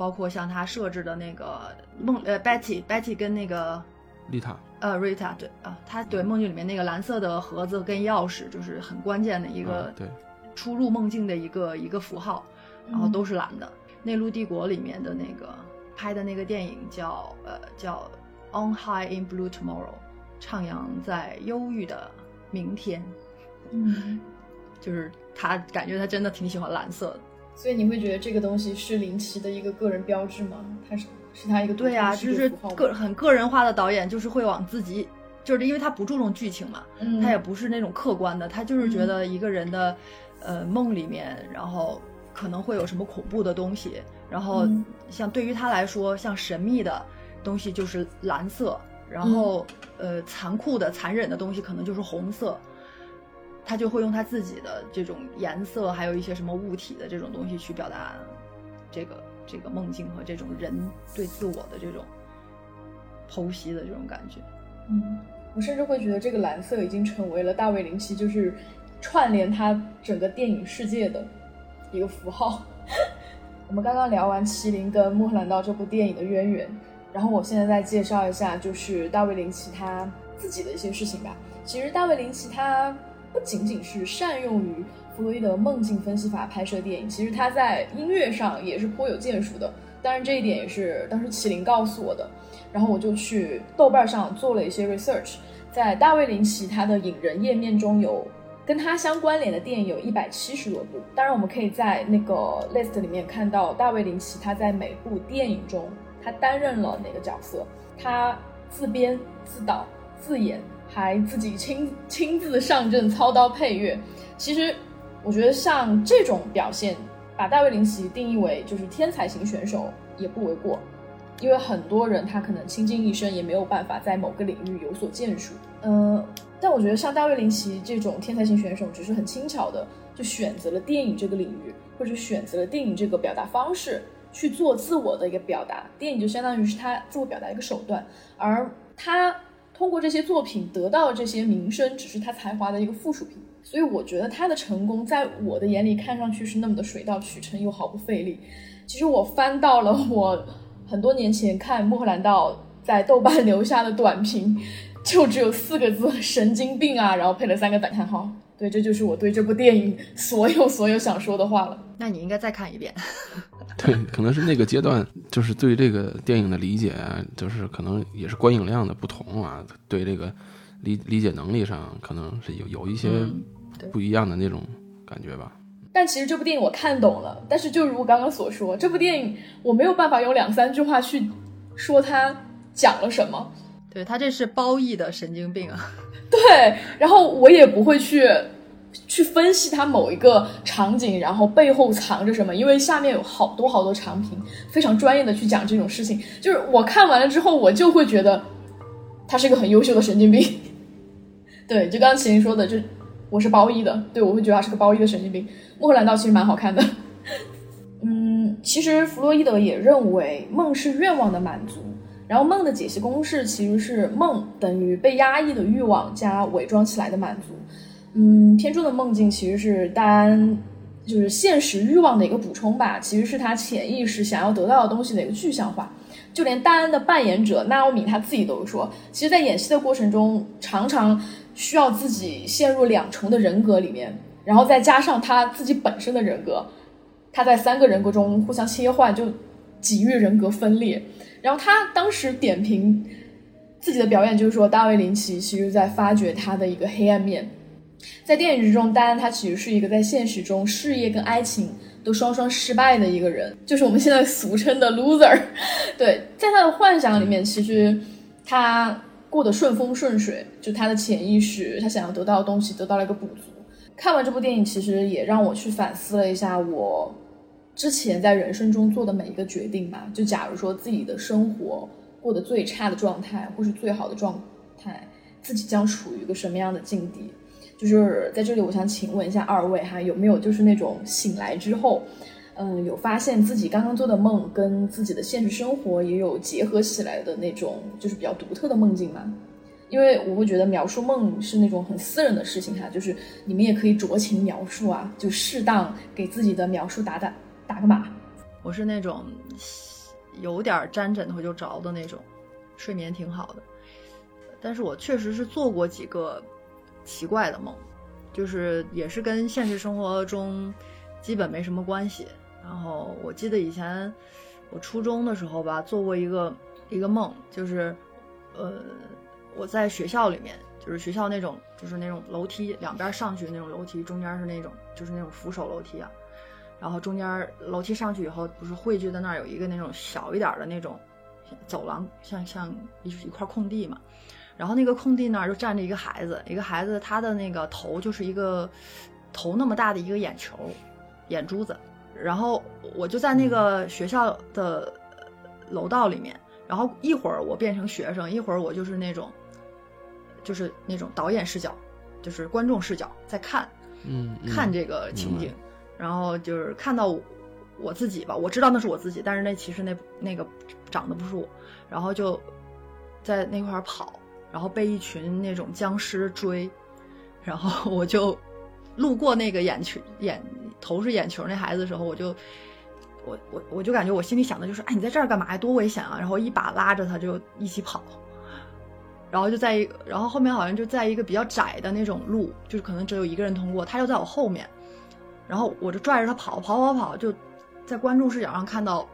[0.00, 1.60] 包括像他设置的那个
[1.98, 3.82] 梦呃 Betty Betty 跟那个
[4.30, 10.08] 丽塔，呃 Rita 对啊，他对梦境里面那个蓝色的盒子跟钥匙，就是很关键的一个啊对，
[10.54, 12.42] 出入梦境的一个一个符号，
[12.88, 13.70] 然后都是蓝的。
[14.02, 15.54] 内陆帝国里面的那个
[15.94, 18.10] 拍的那个电影叫呃叫
[18.52, 19.92] On High in Blue Tomorrow，
[20.40, 22.10] 徜徉在忧郁的
[22.50, 23.04] 明天，
[23.70, 24.18] 嗯，
[24.80, 27.20] 就是他感觉他真的挺喜欢蓝色的。
[27.54, 30.64] 所以你会觉得这个东西是林奇的一个个人标志吗？
[30.88, 35.08] 他是是他一个对啊、就是个很个人化的导演，就是会往自己，
[35.44, 39.96] 就是因为他不注重剧情嘛，嗯，他也不是那种客观的，他就是觉得一个人的，
[40.40, 42.00] 呃，梦里面，然后
[42.32, 44.84] 可能会有什么恐怖的东西，然后嗯。
[45.10, 47.04] 像对于他来说，像神秘的
[47.42, 49.66] 东西就是蓝色，然后、
[49.98, 52.56] 呃，残酷的、残忍的东西可能就是红色，
[53.70, 58.16] 他就会用他自己的这种颜色，还有一些什么物体的这种东西去表达
[58.90, 60.76] 这个这个梦境和这种人
[61.14, 62.04] 对自我的这种
[63.30, 64.40] 剖析的这种感觉。
[64.88, 65.20] 嗯，
[65.54, 68.52] 我甚至会觉得这个蓝色已经成为了大卫林奇就是
[69.00, 71.24] 串联他整个电影世界的
[71.92, 72.64] 一个符号。
[73.70, 76.68] 我们刚刚聊完《麒麟》跟《穆赫兰道》这部电影的渊源，
[77.12, 81.36] 然后我现在再介绍一下，就是大卫林奇他自己的一些事情吧。
[81.64, 82.92] 其实大卫林奇他
[83.32, 84.84] 不仅仅是善用于
[85.16, 89.72] 弗洛伊德梦境分析法拍摄电影，其实他在音乐上也是颇有建树的。
[90.02, 92.28] 当然，这一点也是当时麒麟告诉我的。
[92.72, 95.36] 然后我就去豆瓣上做了一些 research，
[95.72, 98.26] 在大卫林奇他的影人页面中有
[98.64, 101.00] 跟他相关联的电影有一百七十多部。
[101.14, 102.34] 当然，我们可以在那个
[102.72, 105.88] list 里面看到大卫林奇他在每部电影中
[106.22, 107.66] 他担任了哪个角色，
[107.98, 108.38] 他
[108.70, 109.84] 自编、自导、
[110.20, 110.60] 自演，
[110.92, 113.98] 还自己亲亲自上阵操刀配乐。
[114.36, 114.74] 其实
[115.22, 116.96] 我觉得像这种表现，
[117.36, 120.78] 把大卫林奇定义为就是天才型选手也不为过。
[121.40, 126.22] 因为很多人他可能倾尽一生也没有办法在某个领域有所建树，嗯、
[126.60, 139.34] 但我觉得像大卫林奇这种天才型选手，只是很轻巧的就选择了电影这个领域，或者选择了电影这个表达方式去做自我的一个表达，电影就相当于是他自我表达一个手段，而他
[139.80, 143.38] 通过这些作品得到这些名声，只是他才华的一个附属品。
[143.62, 148.38] 所以我觉得他的成功，在我的眼里看上去是那么的水到渠成，又毫不费力。
[148.86, 150.44] 其实我翻到了我
[150.86, 152.52] 很多年前看《莫兰道》
[152.86, 154.54] 在豆瓣留下的短评，
[155.02, 158.30] 就只有四个字“神经病啊”，然后配了三个感叹号。
[158.58, 161.82] 对，这就是我对这部电影所有所有想说的话了。
[161.96, 162.94] 那你应该再看一遍。
[163.82, 170.32] 对，可能是那个阶段，就是对这个电影的理解啊，就是可能也是观影量的不同啊，对这个
[170.82, 173.08] 理理解能力上，可能是有有一些
[173.92, 174.62] 不一样的那种
[175.06, 175.52] 感觉吧。
[175.92, 181.28] 但其实这部电影我看懂了，但是就如我刚刚所说，这部电影我没有办法用两三句话去
[181.74, 182.34] 说它
[182.74, 183.52] 讲了什么。
[183.92, 185.90] 对他这是褒义的神经病啊。
[186.30, 186.38] 对，
[186.96, 188.22] 然后我也不会去
[189.06, 194.30] 去分析它某一个场景，然后背后藏着什么，因为下面有好多好多长评，
[194.70, 196.20] 非常专业的去讲这种事情。
[196.40, 198.42] 就是我看完了之后，我就会觉得
[199.28, 200.60] 他是一个很优秀的神经病。
[201.68, 202.76] 对，就刚刚麒麟说的，就
[203.30, 205.46] 我是褒义的，对我会觉得他是个褒义的神经病。
[205.78, 206.84] 幕后蓝道其实蛮好看的。
[208.02, 211.80] 嗯，其实弗洛伊德也认为梦是愿望的满足，
[212.26, 217.54] 然后梦的解析公式其实是梦等于被压抑的欲望加伪装起来的满足。
[218.14, 220.58] 嗯，片中的梦境其实是戴安
[221.06, 225.92] 就是现实欲望的一个补充吧，其实是他潜意识想要得到的东西的一个具象化。
[226.32, 231.20] 就连戴安的扮演者纳奥米他自己都说，其实，在演戏的过程中，常常
[231.54, 236.64] 需要自己陷入两重的人格里面，然后再加上他自己本身的人格，
[237.32, 239.26] 他在三个人格中互相切换，就
[239.80, 241.02] 几欲人格分裂。
[241.42, 243.04] 然后他当时点评
[243.80, 247.48] 自己的表演，就是说大卫林奇其实在发掘他的一个黑暗面。
[248.24, 251.68] 在电影之中，戴安他其实是一个在现实中事业跟爱情
[252.02, 255.40] 都双双失败的一个人，就是我们现在俗称的 loser。
[255.98, 257.98] 对，在他的幻想里面，其实
[258.44, 263.42] 他过得顺风顺水，就他的潜意识，他想要得到的东西得到了一个补足。
[263.96, 267.14] 看完这部电影，其实也让我去反思了一下我
[267.74, 270.06] 之前在人生中做的每一个决定吧。
[270.14, 271.86] 就假如说自己的生活
[272.22, 274.42] 过得最差的状态，或是最好的状
[274.82, 275.06] 态，
[275.42, 277.30] 自己将处于一个什么样的境地？
[277.80, 282.02] 就是在这里，我想请问一下二位哈，有没有就是那种醒来之后，
[282.56, 289.32] 嗯，有发现自己刚刚做的梦跟自己的现实生活也有结合起来的那种，就是比较独特的梦境吗？
[289.88, 293.16] 因为我会觉得描述梦是那种很私人的事情哈，就是
[293.46, 297.32] 你们也可以酌情描述啊，就适当给自己的描述打打
[297.66, 298.06] 打个码。
[298.62, 299.24] 我是那种
[300.42, 302.18] 有点沾枕头就着的那种，
[302.76, 303.62] 睡眠挺好的。
[304.60, 306.42] 但是我确实是做过几个
[307.04, 307.74] 奇怪的梦，
[308.32, 310.72] 就是也是跟现实生活中
[311.20, 312.26] 基本没什么关系。
[312.62, 314.12] 然后我记得以前
[314.70, 316.54] 我初中的时候吧，做过一个
[316.88, 317.94] 一个梦，就是
[318.56, 318.74] 呃
[319.56, 326.10] 我在学校里面，就是学校那种就是那种楼梯两边上去那种楼梯，中间是那种就是那种扶手楼梯啊。
[326.78, 330.98] 然后中间楼梯上去以后，不是汇聚在那儿有一个那种小一点的那种
[331.66, 334.00] 走廊，像像一一块空地嘛。
[334.60, 338.68] 然后那个空地那儿就站着一个孩子，一个孩子他的那个头就是一个
[339.32, 340.54] 头那么大的一个眼球，
[341.28, 341.74] 眼珠子。
[342.14, 342.62] 然后
[342.94, 344.92] 我就在那个学校的
[345.70, 349.32] 楼道里面，然后一会儿我变成学生，一会儿我就是那种
[350.44, 351.74] 就是那种导演视角，
[352.20, 353.66] 就是观众视角在看
[354.04, 355.50] 嗯，嗯看这个情景。
[355.96, 357.18] 然后就是看到我
[357.78, 360.46] 我自己吧，我知道那是我自己，但是那其实那那个
[360.90, 361.48] 长得不是我，
[361.88, 362.38] 然后就
[363.22, 364.19] 在那块儿跑，
[364.52, 366.68] 然后被一群那种僵尸追，
[367.42, 368.36] 然后我就
[368.96, 370.42] 路过那个眼球眼
[370.80, 372.34] 头是眼球那孩子的时候，我就
[373.24, 375.58] 我我我就感觉我心里想的就是，哎，你在这儿干嘛呀？
[375.58, 376.16] 多危险啊！
[376.18, 378.02] 然后一把拉着他就一起跑。
[379.30, 384.68] 然后就在一，然后后面好像就在一个比较窄的那种路，就是可能只有一个人通过，他就在我后面，
[385.46, 387.32] 然后我就拽着他跑，跑跑跑，就
[387.86, 389.08] 在观众视角上看到，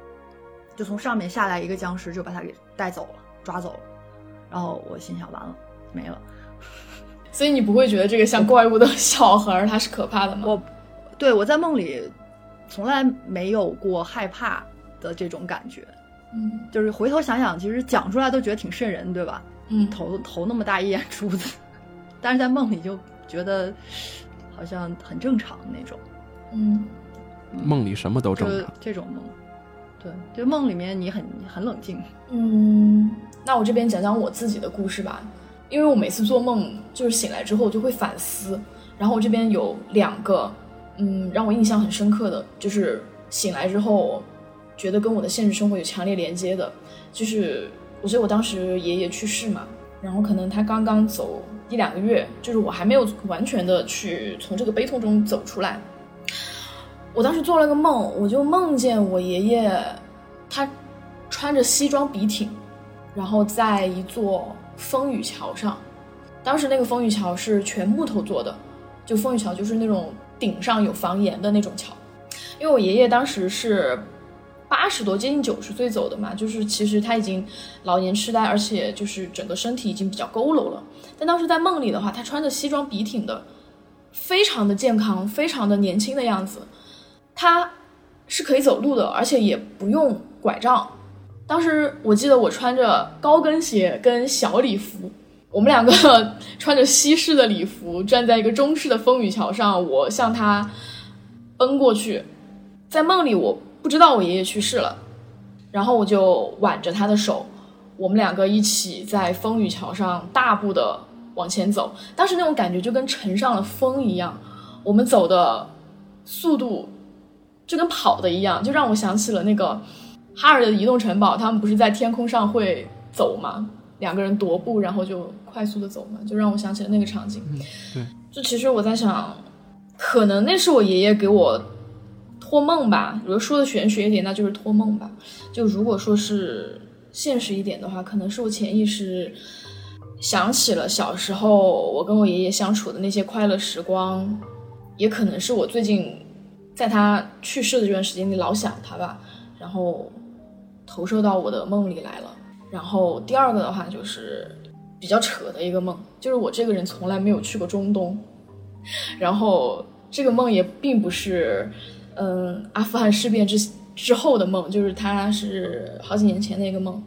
[0.75, 3.81] 就从上面下来一个僵尸，就把他给带走了，抓走了。
[4.51, 5.55] 然后我心想，完了，
[5.93, 6.19] 没了。
[7.33, 10.45] 所以你不会觉得这个像怪物的小孩儿他是可怕的吗？
[10.47, 10.63] 我，
[11.19, 12.03] 对我在梦里
[12.69, 14.65] 从来没有过害怕
[15.01, 15.87] 的这种感觉，
[16.33, 19.43] 嗯就是回头想想，其实讲出来都觉得挺瘆人，对吧？
[19.69, 21.57] 嗯，头头那么大一眼珠子，
[22.23, 23.73] 但是在梦里就觉得
[24.57, 25.99] 好像很正常那种，
[26.53, 26.85] 嗯
[27.63, 28.73] 梦里什么都正常。
[28.81, 29.23] 这种梦。
[30.07, 30.13] 对，
[30.45, 33.11] 就梦里面你很很冷静，嗯，
[33.45, 35.21] 那我这边讲讲我自己的故事吧，
[35.69, 38.61] 因为我每次做梦就是醒来之后就会反思，
[38.97, 40.49] 然后我这边有两个，
[40.99, 44.23] 嗯，让我印象很深刻的，就是醒来之后
[44.77, 46.71] 觉得跟我的现实生活有强烈连接的，
[47.13, 47.69] 就是
[48.01, 49.67] 我记得我当时爷爷去世嘛，
[50.01, 55.81] 然后可能他刚刚走一两个月，就是我还没有完全的去从这个悲痛中走出来。
[57.17, 59.83] 我当时做了个梦，我就梦见我爷爷，
[60.51, 60.69] 他
[61.31, 62.51] 穿着西装笔挺，
[63.15, 65.79] 然后在一座风雨桥上，
[66.45, 68.55] 当时那个风雨桥是全木头做的，
[69.07, 71.95] 就风雨桥就是那种顶上有房檐的那种桥。
[72.61, 73.99] 因为我爷爷当时是
[74.69, 77.43] 八十多，接近九十岁走的嘛，就是其实他已经
[77.85, 80.85] 老年痴呆，而且就是整个身体已经比较佝偻了。
[81.19, 83.43] 但当时在梦里的话，他穿着西装笔挺的，
[84.13, 86.61] 非常的健康，非常的年轻的样子。
[87.37, 87.71] 他
[88.27, 90.89] 是可以走路的，而且也不用拐杖。
[91.47, 95.09] 当时我记得我穿着高跟鞋跟小礼服，
[95.53, 95.93] 我们两个
[96.59, 100.69] 穿着西式的礼服站在一个中式的风雨桥上，我向他
[101.57, 102.25] 奔过去。
[102.89, 104.97] 在梦里，我不知道我爷爷去世了，
[105.71, 107.47] 然后我就挽着他的手，
[107.97, 110.99] 我们两个一起在风雨桥上大步的
[111.35, 111.95] 往前走。
[112.17, 114.37] 当时那种感觉就跟乘上了风一样，
[114.83, 115.69] 我们走的
[116.25, 116.89] 速度
[117.67, 119.81] 就跟跑的一样，就让我想起了那个
[120.35, 123.69] 哈尔的移动城堡，他们不是在天空上会走吗？
[123.99, 127.43] 两个人踱步，然后就快速的走嘛，就让我想起了那个场景。
[127.95, 129.37] 对，就其实我在想，
[129.97, 131.61] 可能那是我爷爷给我。
[132.39, 135.11] 托梦吧，如果说的玄学一点，那就是托梦吧。
[135.53, 139.35] 就如果说是现实一点的话，可能是我潜意识
[140.21, 144.39] 想起了小时候我跟我爷爷相处的那些快乐时光，
[144.97, 146.17] 也可能是我最近
[146.77, 149.19] 在他去世的这段时间里老想他吧，
[149.59, 150.13] 然后
[150.87, 152.31] 投射到我的梦里来了。
[152.71, 154.47] 然后第二个的话就是
[155.01, 158.17] 比较扯的一个梦，就是我这个人从来没有去过中东，
[159.19, 161.69] 然后这个梦也并不是。
[162.19, 163.59] 嗯，阿富汗事变之
[163.95, 167.05] 之后的梦，就是他是好几年前的一个梦。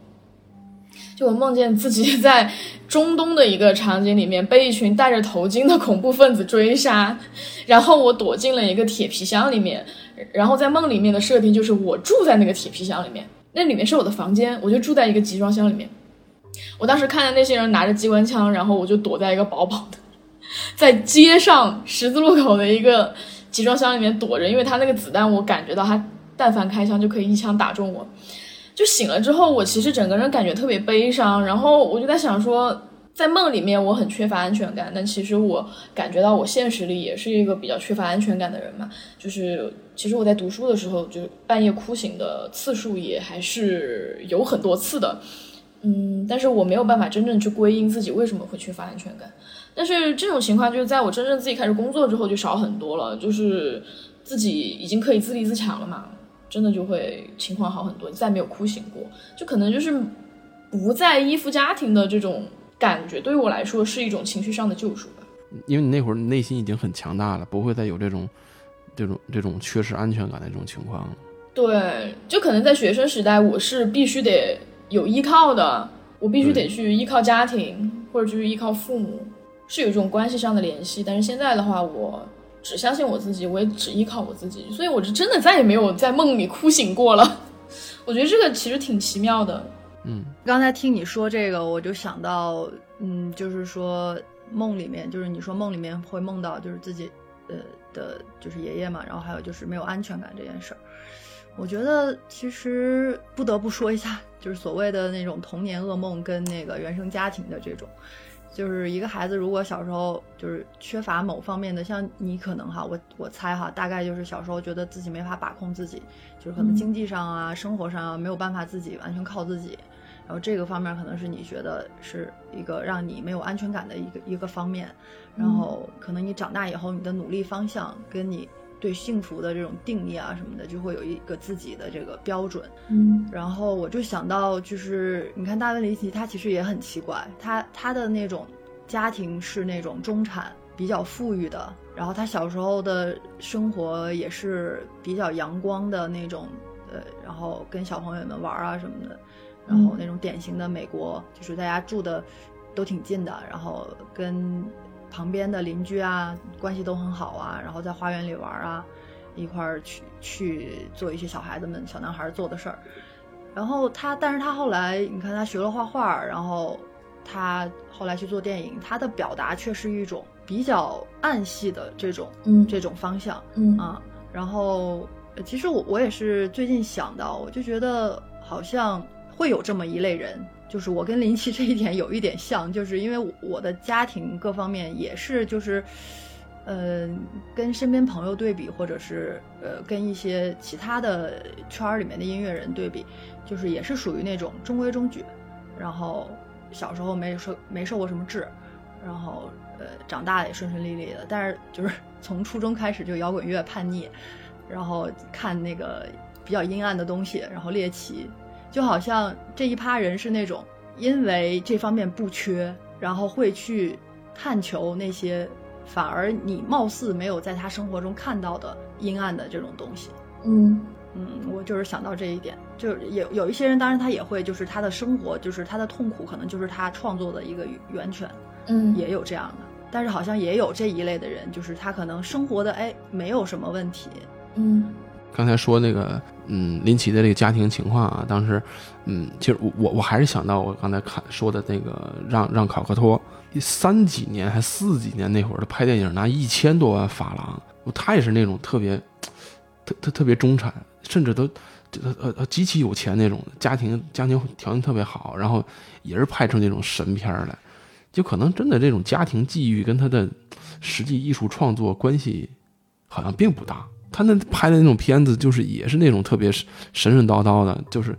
[1.20, 2.50] 就我梦见自己 在
[2.88, 7.14] 中东的一个场景里面，被一群戴着头巾的恐怖分子追杀，
[7.66, 9.84] 然后我躲进了一个铁皮箱里面，
[10.32, 15.86] 然后在梦里面的设定就是我住在那个铁皮箱里面，那里面是我的房间，我就住在一个集装箱里面。
[16.78, 19.98] 我当时看见那些人拿着机关枪，然后我就躲在一个薄薄的，
[20.74, 23.14] 在街上十字路口的一个。
[23.50, 26.00] 集装箱里面躲着，因为他那个子弹，我感觉到他
[26.36, 28.08] 但凡开枪就可以一枪打中我。
[28.80, 32.80] 就醒了之后，我其实整个人感觉特别悲伤，然后我就在想说，
[33.12, 38.90] 在梦里面我很缺乏安全感，但其实我感觉到我现实里也是一个比较缺乏安全感的人嘛。
[39.18, 45.20] 就是其实我在读书的时候，就半夜哭醒的次数也还是有很多次的，
[45.82, 49.30] 嗯，但是我没有办法真正去归因自己为什么会缺乏安全感。
[49.74, 53.82] 但是这种情况就是在我真正自己开始工作之后就少很多了，就是
[54.24, 56.06] 自己已经可以自立自强了嘛，
[56.50, 59.02] 真的就会情况好很多，再没有哭醒过，
[59.36, 59.98] 就可能就是
[60.70, 62.44] 不再依附家庭的这种
[62.78, 65.26] 感觉，对于我来说是一种情绪上的救赎吧。
[65.66, 68.28] 因为你那会儿内心已经很强大了，不会再有这种
[68.94, 71.08] 这种这种缺失安全感的这种情况。
[71.54, 74.58] 对，就可能在学生时代，我是必须得
[74.88, 79.20] 有依靠的，我必须得去依靠家庭，或者就是依靠父母。
[79.72, 82.26] 是有这种关系上的联系，但是现在的话，我
[82.62, 87.40] 只相信我自己，我也只依靠我自己，所以我是真的再也没有在梦里哭醒过了。
[88.04, 89.64] 我觉得这个其实挺奇妙的。
[90.04, 92.68] 嗯，刚才听你说这个，我就想到，
[92.98, 94.18] 嗯，就是说
[94.50, 97.10] 梦里面，就是你说梦里面会梦到就是自己，
[97.48, 97.56] 呃
[97.92, 100.78] 的，就是爷爷嘛，然后还有就是没有安全感这件事儿。
[101.56, 107.86] 我觉得其实不得不说一下，就是所谓的那种童年噩梦跟那个原生家庭的这种。
[108.52, 116.02] 就是一个孩子，如果小时候就是缺乏某方面的，像你可能哈，我我猜哈，大概就是小时候觉得自己没法把控自己，
[116.38, 119.78] 就是可能经济上啊、生活上啊没有办法自己完全靠自己，
[120.26, 124.90] 然后这个方面可能是你觉得是一个让你没有安全感的一个一个方面，
[125.36, 128.48] 然后可能你长大以后，你的努力方向跟你。
[128.80, 132.64] 对幸福的这种定义啊什么的，就会有一个自己的这个标准。
[132.88, 138.46] 嗯，然后我就想到，就是你看大卫林奇，他其实也很奇怪，他他的那种
[138.86, 146.48] 家庭是那种中产，比较富裕的，然后他小时候的生活也是比较阳光的那种，
[146.90, 149.20] 呃，然后跟小朋友们玩啊什么的，
[149.68, 152.24] 然后那种典型的美国，就是大家住的
[152.74, 154.64] 都挺近的，然后跟。
[155.10, 158.84] 旁边的邻居啊，关系都很好啊，然后在花园里玩啊，
[159.34, 162.78] 一块儿去去做一些小孩子们、小男孩做的事儿。
[163.54, 166.78] 然后他，但是他后来，你看他学了画画，然后
[167.24, 174.00] 他后来去做电影，他的表达却是一种比较暗系的这种，嗯，这种方向，嗯啊。
[174.32, 175.08] 然后
[175.44, 179.04] 其实我我也是最近想到，我就觉得好像
[179.36, 180.38] 会有这么一类人。
[180.70, 185.82] 就是我跟林奇这一点有一点像，就是因为我的家庭各方面也是，就是，
[186.64, 187.08] 呃，
[187.56, 193.04] 跟身边朋友对比，或者是呃跟一些其他的圈儿里面的音乐人对比，
[193.44, 195.24] 就是也是属于那种中规中矩，
[195.76, 196.30] 然后
[196.70, 198.46] 小时候没受没受过什么制，
[199.04, 199.50] 然后
[199.80, 201.92] 呃长大也顺顺利利的，但是就是
[202.22, 204.08] 从初中开始就摇滚乐叛逆，
[204.68, 206.06] 然后看那个
[206.44, 208.30] 比较阴暗的东西，然后猎奇，
[208.70, 210.64] 就好像这一趴人是那种
[210.96, 213.98] 因为这方面不缺，然后会去
[214.34, 215.48] 探求那些
[215.84, 220.10] 反而你貌似没有在他生活中看到的阴暗的这种东西。
[220.44, 220.80] 嗯
[221.14, 228.30] 嗯，我就是想到这一点，就是有有一些人，当然他也会，就是他的生活，就是他的痛苦，可能就是他创作的一个源泉，
[228.68, 229.66] 嗯也有这样的。
[229.90, 234.08] 但是好像也有这一类的人，就是他可能生活的哎没有什么问题，
[234.54, 234.94] 嗯
[235.32, 238.62] 刚才说那个，嗯，林奇的这个家庭情况啊，当时，
[239.04, 243.20] 嗯，其实我我还是想到我刚才看说的那个让让考克托，
[243.60, 249.00] 三几年还四几年那会儿，他拍电影拿一千多万法郎，他也是那种特别，
[249.86, 250.72] 特特特别中产，
[251.08, 251.48] 甚至都
[252.02, 255.64] 呃呃极其有钱那种，家庭家庭条件特别好，然后
[256.02, 257.56] 也是拍出那种神片来，
[258.12, 260.28] 就可能真的这种家庭际遇跟他的
[260.80, 262.50] 实际艺术创作关系
[263.06, 263.86] 好像并不大。
[264.12, 268.16] 他那拍的那种片子，就是也是那种特别神神叨叨的，就是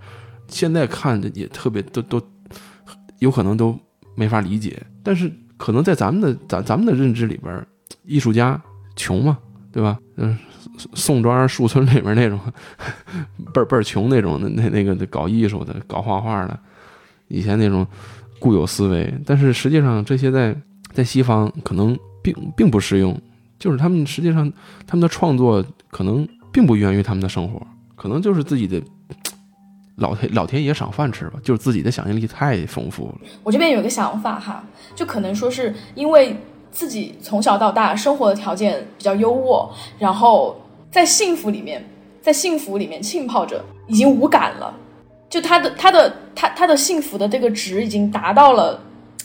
[0.47, 2.21] 现在看着也特别都都
[3.19, 3.77] 有可能都
[4.15, 4.81] 没法理解。
[5.03, 7.65] 但是可能在咱们的咱咱们的认知里边，
[8.05, 8.59] 艺术家
[8.95, 9.37] 穷嘛，
[9.71, 9.99] 对吧？
[10.15, 10.37] 嗯，
[10.93, 12.39] 宋庄树村里面那种
[13.53, 16.57] 倍倍儿穷那种的那那个搞艺术的、搞画画的，
[17.27, 17.85] 以前那种
[18.39, 19.13] 固有思维。
[19.25, 20.55] 但是实际上这些在
[20.93, 23.19] 在西方可能并并不适用。
[23.61, 24.51] 就是他们实际上
[24.87, 27.61] 他们的创作可能并不源于他们的生活，
[27.95, 28.81] 可能就是自己的
[29.97, 33.15] 老天老天爷赏饭吃吧，就是自己的想象力太丰富了。
[33.43, 34.63] 我这边有个想法哈，
[34.95, 36.35] 就可能说是因为
[36.71, 40.59] 自己从小到大生活的条件比较优渥，然后
[40.89, 41.87] 在幸福里面，
[42.19, 44.73] 在幸福里面浸泡着，已经无感了。
[45.29, 48.81] 就他的他的他他的幸福的这个值已经达到了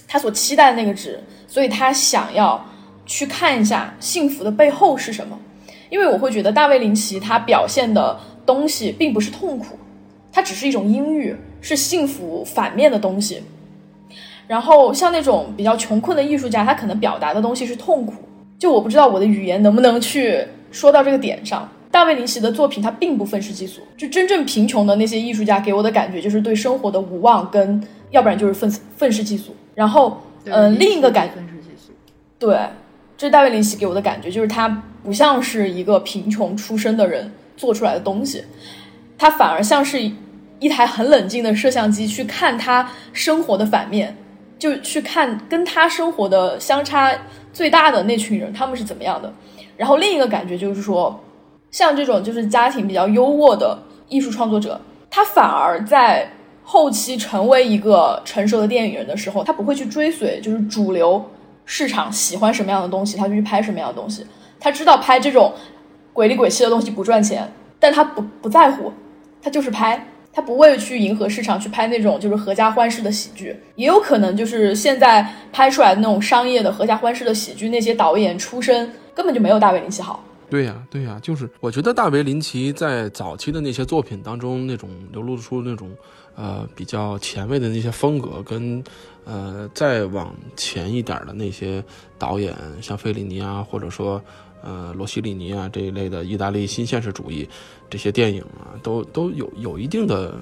[0.06, 1.18] 他所期待的那个值，
[1.48, 2.62] 所以他想要
[3.06, 5.38] 去看一下幸福的背后是什么。
[5.88, 9.78] 因为我会觉得大卫林奇他表现的东西并不是痛苦，
[10.32, 13.40] 它只是一种阴郁，是幸福反面的东西。
[14.48, 18.14] 然后像那种比较穷困的艺术家，他可能表达的东西是痛苦。
[18.58, 21.68] 就我不知道我的语言能不能去说到这个点上。
[21.90, 29.54] 大卫林奇的作品他并不愤世嫉俗，就真正贫穷的那些艺术家给我的感觉就是对生活的无望，跟要不然就是愤愤世嫉俗。
[29.74, 31.92] 然后，嗯、对另一个感愤世嫉俗，
[32.38, 32.58] 对，
[33.16, 34.68] 这大卫林奇给我的感觉，就是他
[35.02, 38.44] 不像是一个贫穷出身的人做出来的东西，
[39.16, 39.98] 他反而像是
[40.58, 44.16] 一台很冷静的摄像机去看他生活的反面，
[44.58, 47.16] 就去看跟他生活的相差
[47.52, 49.32] 最大的那群人他们是怎么样的。
[49.76, 51.18] 然后另一个感觉就是说，
[51.70, 56.30] 像这种就是家庭比较优渥的艺术创作者，他反而在
[56.62, 61.24] 后期成为一个成熟的电影人的时候，他不会去追随就是主流
[61.66, 64.26] 市场喜欢什么样的东西，他就去拍什么样的东西。
[64.58, 65.52] 他知道拍这种
[66.14, 68.90] 鬼里鬼气的东西不赚钱，但他不不在乎，
[69.42, 73.54] 他就是拍，他不会去迎合市场去拍那种就是合家欢式的喜剧。
[73.74, 80.22] 也有可能就是现在拍出来的那种商业的合家欢式的喜剧，那些导演出身根本就没有大卫林奇好。
[80.48, 85.90] 对呀、对呀、就是我觉得大卫林奇在早期的那些作品当中，那种流露出那种
[86.36, 88.82] 呃比较前卫的那些风格，跟
[89.24, 91.82] 呃再往前一点的那些
[92.18, 94.22] 导演，像费里尼啊，或者说
[94.62, 97.48] 呃罗西里尼啊这一类的意大利新现实主义
[97.90, 100.34] 这些电影啊，都都有有一定的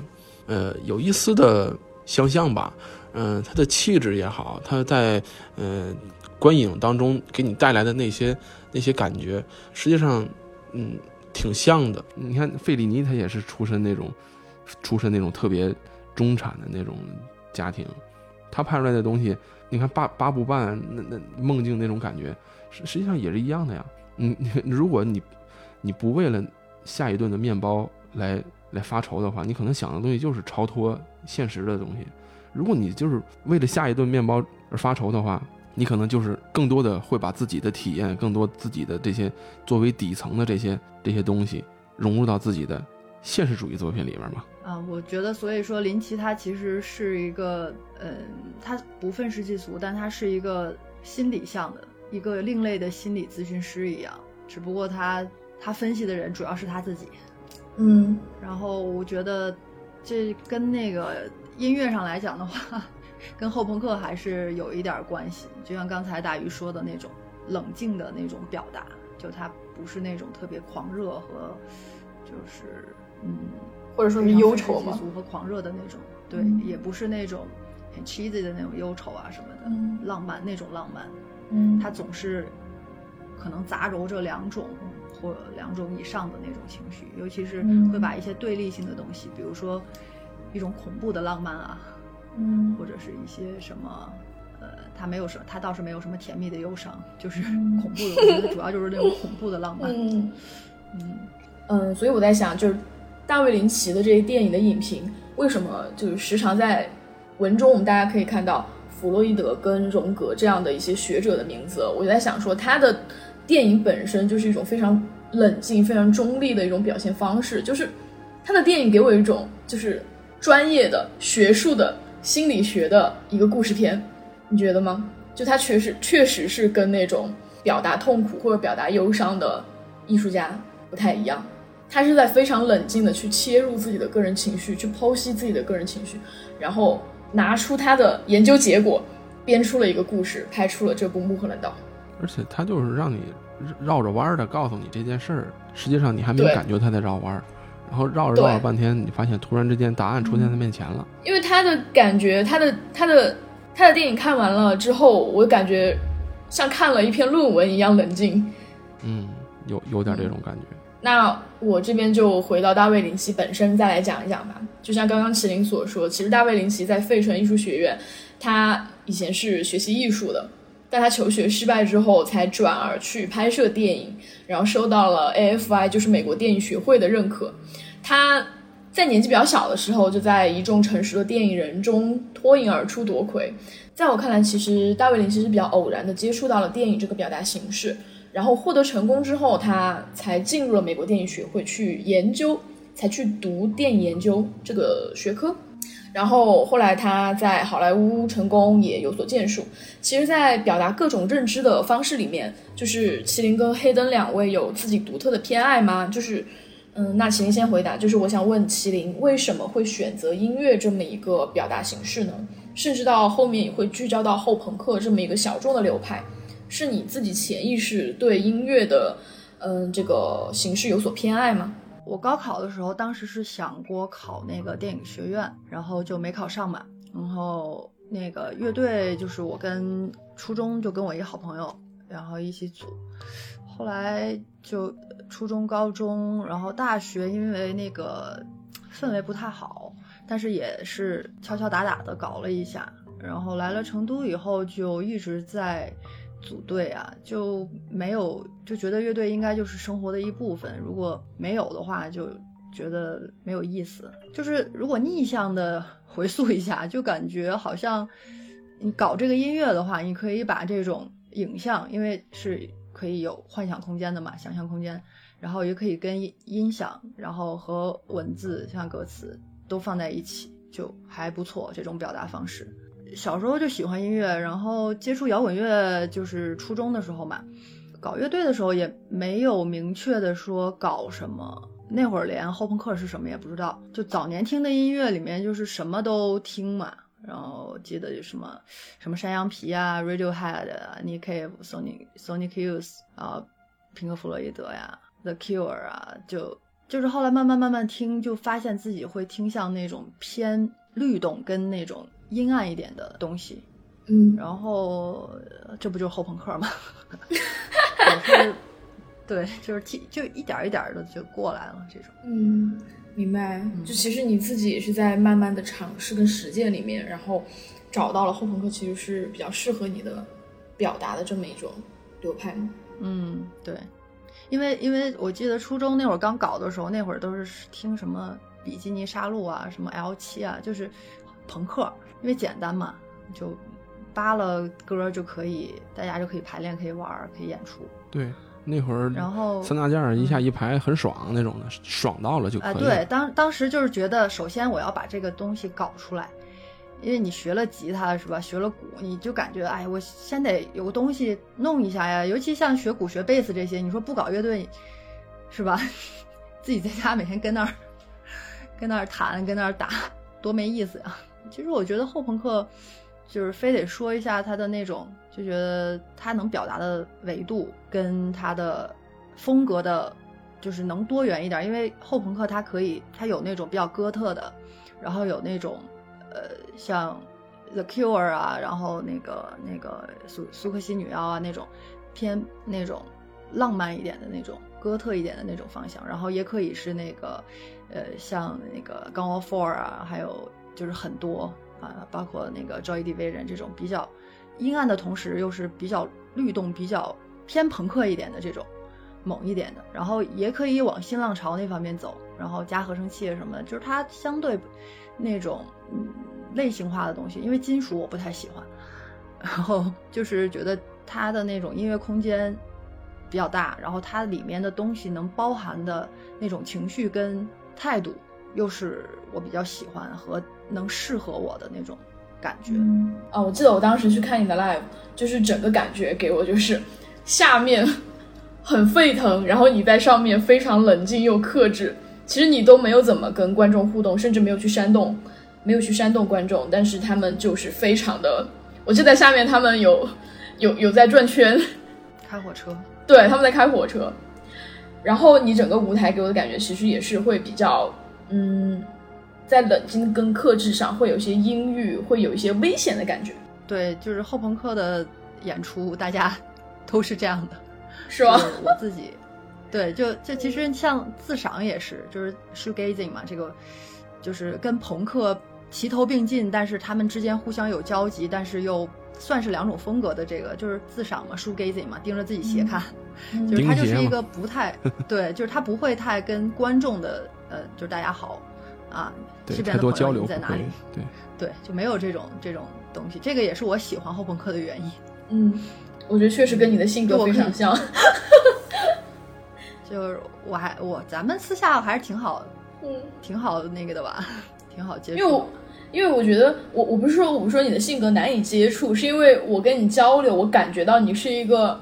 [0.46, 1.74] 呃有一丝的
[2.04, 2.72] 相像吧。
[3.16, 5.22] 嗯、他的气质也好，他在
[5.54, 5.94] 呃
[6.36, 8.36] 观影当中给你带来的那些
[8.74, 10.26] 那些感觉，实际上，
[10.72, 10.98] 嗯，
[11.32, 12.04] 挺像的。
[12.16, 14.12] 你看费里尼，他也是出身那种，
[14.82, 15.72] 出身那种特别
[16.14, 16.96] 中产的那种
[17.52, 17.86] 家庭，
[18.50, 19.36] 他拍出来的东西，
[19.70, 22.36] 你看八八部半那那梦境那种感觉，
[22.70, 23.86] 实实际上也是一样的呀。
[24.16, 25.22] 嗯，你 如果你
[25.80, 26.44] 你不为了
[26.84, 32.06] 下一顿的面包来来发愁的话，你可能想的东西就是超脱现实的东西。
[32.52, 35.42] 如果你就是为了下一顿面包而发愁的话，
[35.74, 39.30] 你可能就是更多的会把自己的体验，更多自己的这些
[39.66, 41.64] 作为底层的这些这些东西
[41.96, 42.84] 融入到自己的
[43.22, 44.44] 现实主义作品里面嘛。
[44.62, 48.16] 啊，我觉得，所以说林奇他其实是一个，嗯，
[48.62, 54.14] 他不愤世嫉俗，但他是一个心理向的一个另类的心理咨询师一样，
[54.48, 55.26] 只不过他
[55.60, 57.08] 他分析的人主要是他自己。
[57.76, 59.54] 嗯然后我觉得
[60.04, 62.82] 这跟那个音乐上来讲的话，
[63.38, 65.48] 跟后朋克还是有一点关系。
[65.64, 67.10] 就像刚才大鱼说的那种
[67.48, 68.86] 冷静的那种表达，
[69.18, 71.56] 就他不是那种特别狂热和
[72.24, 72.88] 就是
[73.22, 73.36] 嗯，
[73.96, 77.46] 或者说是忧愁和狂热的那种，对，嗯也不是那种
[77.94, 81.06] 很 cheesy 的那种忧愁啊什么的，嗯浪漫那种浪漫，
[81.50, 82.46] 嗯它总是
[83.38, 84.68] 可能杂糅着两种
[85.20, 89.80] 或两种以上的那种情绪，尤其是嗯会把一些对立性的东西，比如说
[90.52, 91.78] 一种恐怖的浪漫啊，
[92.38, 94.12] 嗯或者是一些什么。
[94.60, 98.14] 呃，他没有什么，它倒是没有什么甜蜜的忧伤，就是嗯恐怖的。
[98.14, 99.90] 我觉得主要就是那种恐怖的浪漫。
[99.92, 100.32] 嗯
[100.94, 101.18] 嗯
[101.68, 102.76] 嗯，所以我在想，就是
[103.26, 106.88] 大卫林奇的这些电影的影评，为什么就是时常在
[107.38, 111.86] 文中我们大家可以看到弗洛伊德跟荣格这样的一些学者的名字？
[111.86, 112.98] 我就在想说，他的
[113.46, 117.90] 电影本身就是一种非常冷静、非常中立的一种表现方式，就是
[118.42, 120.00] 他的电影给我一种就是
[120.40, 121.94] 专业的、学术的、
[122.24, 124.02] 心理学的一个故事片，
[124.48, 125.04] 你觉得吗？
[125.34, 127.30] 就他确实确实是跟那种
[127.62, 129.62] 表达痛苦或者表达忧伤的
[130.06, 130.58] 艺术家
[130.88, 131.44] 不太一样。
[131.90, 136.18] 他是在非常冷静的去切入自己的个人情绪，去剖析自己的个人情绪，
[136.58, 139.02] 然后拿出他的研究结果，
[139.44, 141.68] 编出了一个故事，拍出了这部《穆赫兰道》。
[142.22, 143.20] 而且他就是让你
[143.84, 147.44] 绕着弯儿的告诉你这件事儿，实际上你还没有感觉他在绕弯儿，
[147.94, 151.06] 然后绕着绕了半天，你发现突然之间答案出现在面前了。
[151.22, 153.36] 因为他的感觉，他的他的
[153.72, 155.96] 他的电影看完了之后，我感觉
[156.50, 158.52] 像看了一篇论文一样冷静。
[159.04, 159.28] 嗯，
[159.68, 160.62] 有有点这种感觉。
[161.02, 164.60] 那我这边就回到大卫林奇本身再来讲一讲吧。
[164.82, 167.96] 就像刚刚麒麟所说，其实大卫林奇在费城艺术学院，
[168.40, 170.48] 他以前是学习艺术的，
[170.94, 174.14] 但他求学失败之后才转而去拍摄电影，
[174.46, 177.52] 然后受到了 AFI 就是美国电影学会的认可。
[178.00, 178.46] 他
[178.92, 183.52] 在年纪比较小的时候，就在一众成熟的电影人中脱颖而出夺魁。
[183.92, 187.96] 在我看来，其实大卫林奇是比较偶然的接触到了电影这个表达形式。
[188.30, 192.60] 然后获得成功之后，他才进入了美国电影学会去研究，
[192.94, 195.56] 才去读电影研究这个学科。
[196.14, 199.66] 然后后来他在好莱坞成功也有所建树。
[200.00, 206.06] 其实，在表达各种认知的方式里面，就是麒麟跟黑灯两位有自己独特的偏爱吗？
[206.06, 206.46] 就是，
[206.94, 212.32] 嗯，那麒麟先回答，就是我想问麒麟为什么会选择音乐这么一个表达形式呢？
[212.76, 216.22] 甚至到后面也会聚焦到后朋克这么一个小众的流派。
[216.68, 219.16] 是你自己潜意识对音乐的，
[219.58, 221.74] 嗯，这个形式有所偏爱吗？
[222.06, 226.84] 我高考的时候，当时是想过考那个电影学院，然后就没考上嘛。
[227.12, 231.74] 然后那个乐队就是我跟初中就跟我一个好朋友，
[232.08, 232.86] 然后一起组。
[233.66, 234.94] 后来就
[235.28, 238.44] 初中、高中，然后大学，因为那个
[238.92, 239.92] 氛围不太好，
[240.28, 242.92] 但是也是敲敲打打的搞了一下。
[243.18, 245.92] 然后来了成都以后，就一直在。
[246.44, 252.28] 组队啊，就没有就觉得乐队应该就是生活的一部分，如果没有的话，就
[252.72, 254.10] 觉得没有意思。
[254.32, 258.08] 就是如果逆向的 回溯一下，就感觉好像
[258.78, 265.02] 你搞这个音乐的话，你可以把这种影像，因为是可以有幻想空间的嘛，想象空间，
[265.40, 272.72] 然后也可以跟音响，然后和文字像歌词都放在一起，就还不错这种表达方式。
[273.14, 277.44] 小时候就喜欢音乐，然后接触摇滚乐就是初中的时候嘛。
[278.00, 283.82] 搞乐队的时候也没有明确的说搞什么，那会儿连后朋克是什么也不知道。
[283.94, 288.60] 就早年听的音乐里面就是什么都听嘛，然后记得就什么
[288.98, 293.42] 什么山羊皮啊、Radiohead 啊、Nick Cave、Sonic Sonic Youth 啊、
[293.94, 302.06] 平克·弗洛伊德呀、The Cure 啊，就就是后来慢慢慢慢听，就发现自己会听向那种偏律动跟那种。
[302.34, 303.62] 阴暗一点的东西，
[304.06, 305.30] 嗯，然后
[305.78, 306.68] 这不就是后朋克吗？
[307.30, 308.54] 也是，
[309.26, 309.80] 对，就是
[310.10, 312.08] 就一点一点的就过来了这种。
[312.24, 312.78] 嗯，
[313.14, 313.64] 明白。
[313.84, 317.42] 就其实你自己也是在慢慢的尝试跟实践里面，然后
[317.90, 320.24] 找到了后朋克其实是比较适合你的
[320.76, 321.72] 表达的这么一种
[322.20, 322.68] 流派吗？
[323.00, 323.78] 嗯，对，
[324.50, 330.90] 因为因为我记得初中那会儿刚搞的时候，那会儿都是听什么比基尼杀戮啊，什么 L 七啊，就是
[331.46, 331.92] 朋克。
[332.22, 332.94] 因为简单嘛，
[333.34, 333.54] 就
[334.14, 337.86] 扒了歌就可以，大家就可以排练，可以玩，可以演出。
[338.10, 338.32] 对，
[338.64, 342.70] 那会儿然后三大件一下一排很爽那种的，爽到了就可以。
[342.70, 346.30] 啊、对，当当时就是觉得，首先我要把这个东西搞出来，
[347.02, 352.24] 因为你学了吉他是吧，学了鼓，你就感觉哎，我先得有个东西弄一下呀。
[352.24, 354.66] 尤其像学鼓、学贝斯这些，你说不搞乐队
[355.50, 355.78] 是吧？
[356.62, 357.74] 自己在家每天跟那儿
[358.80, 359.90] 跟那儿弹，跟那儿打，
[360.40, 361.14] 多没意思呀。
[361.50, 362.66] 其实我觉得后朋克
[363.26, 368.94] 就是非得说一下他的那种，就觉得他能表达的维度跟他的
[369.36, 370.14] 风格的，
[370.60, 371.64] 就是能多元一点。
[371.64, 374.52] 因为后朋克它可以，它有那种比较哥特的，
[375.00, 375.78] 然后有那种
[376.30, 376.42] 呃
[376.76, 377.20] 像
[377.72, 381.66] The Cure 啊，然后那个那个苏苏克西女妖啊那种
[382.12, 383.02] 偏那种
[383.52, 387.42] 浪漫一点的那种哥特一点的那种方向，然后也可以是那个
[387.90, 394.08] 呃像那个 Gone of Four 啊，还有就是很多啊，包括那个 Joy Division 这种比较
[394.58, 397.14] 阴暗的同时又是比较律动、比较
[397.46, 398.64] 偏朋克一点的这种。
[399.26, 404.60] 猛一点的，然后也可以往新浪潮那方面走，然后加合成器什么的，就是它相对
[405.16, 406.06] 那种嗯
[406.52, 408.62] 类型化的东西，因为金属我不太喜欢，
[409.40, 412.54] 然后就是觉得它的那种音乐空间
[413.30, 416.06] 比较大，然后它里面的东西能包含的
[416.38, 418.14] 那种情绪跟态度，
[418.52, 420.38] 又是我比较喜欢和
[420.68, 421.96] 能适合我的那种
[422.40, 422.72] 感觉。
[422.74, 424.80] 嗯啊，我记得我当时去看你的 live，
[425.14, 426.80] 就是整个感觉给我就是
[427.24, 427.86] 下面。
[428.66, 431.94] 很沸腾，然后你在上面非常冷静又克制，
[432.24, 435.14] 其实你都没有怎么跟观众互动，甚至没有去煽动，
[435.64, 438.48] 没有去煽动观众，但是他们就是非常的，
[438.86, 440.08] 我就在下面，他们有
[440.60, 441.60] 有有在转圈，
[442.26, 442.74] 开火车，
[443.06, 444.10] 对，他们在开火车，
[445.02, 447.92] 然后你整个舞台给我的感觉其实也是会比较，
[448.30, 448.82] 嗯，
[449.46, 453.32] 在冷静跟克制上会有一些阴郁，会有一些危险的感觉，
[453.66, 455.06] 对，就是后朋克的
[455.42, 456.36] 演出，大家
[456.86, 457.56] 都是这样的。
[458.08, 458.38] 是吧？
[458.62, 459.10] 我自己，
[459.70, 463.52] 对，就就其实像自赏也是，就是 shoegazing 嘛，这个
[464.20, 465.36] 就是跟朋克
[465.70, 468.88] 齐头并进，但是他们之间互相有交集，但是又
[469.18, 472.82] 算是两种风格的这个，就是自赏嘛，shoegazing 嘛，盯着自己斜看，
[473.48, 474.76] 就是他就是一个不太
[475.08, 478.42] 对，就是他不会太跟观众的呃，就是大家好
[478.94, 479.12] 啊，
[479.46, 480.62] 这边的交流在哪里？
[480.94, 481.04] 对
[481.36, 484.90] 对，就没有这种这种东西，这个也是我喜欢后朋克的原因。
[485.30, 485.60] 嗯。
[486.06, 487.74] 我觉得确实跟你的性格非常像，
[489.90, 492.44] 就是我还我咱们私下还是挺好，
[492.82, 494.22] 嗯，挺好那个的吧，
[494.74, 495.18] 挺好接触。
[495.18, 495.42] 因为
[495.92, 501.80] 因为我觉得我我不是说我不是说你的性格难以接触，是因为我跟你交流，我感觉到你是一个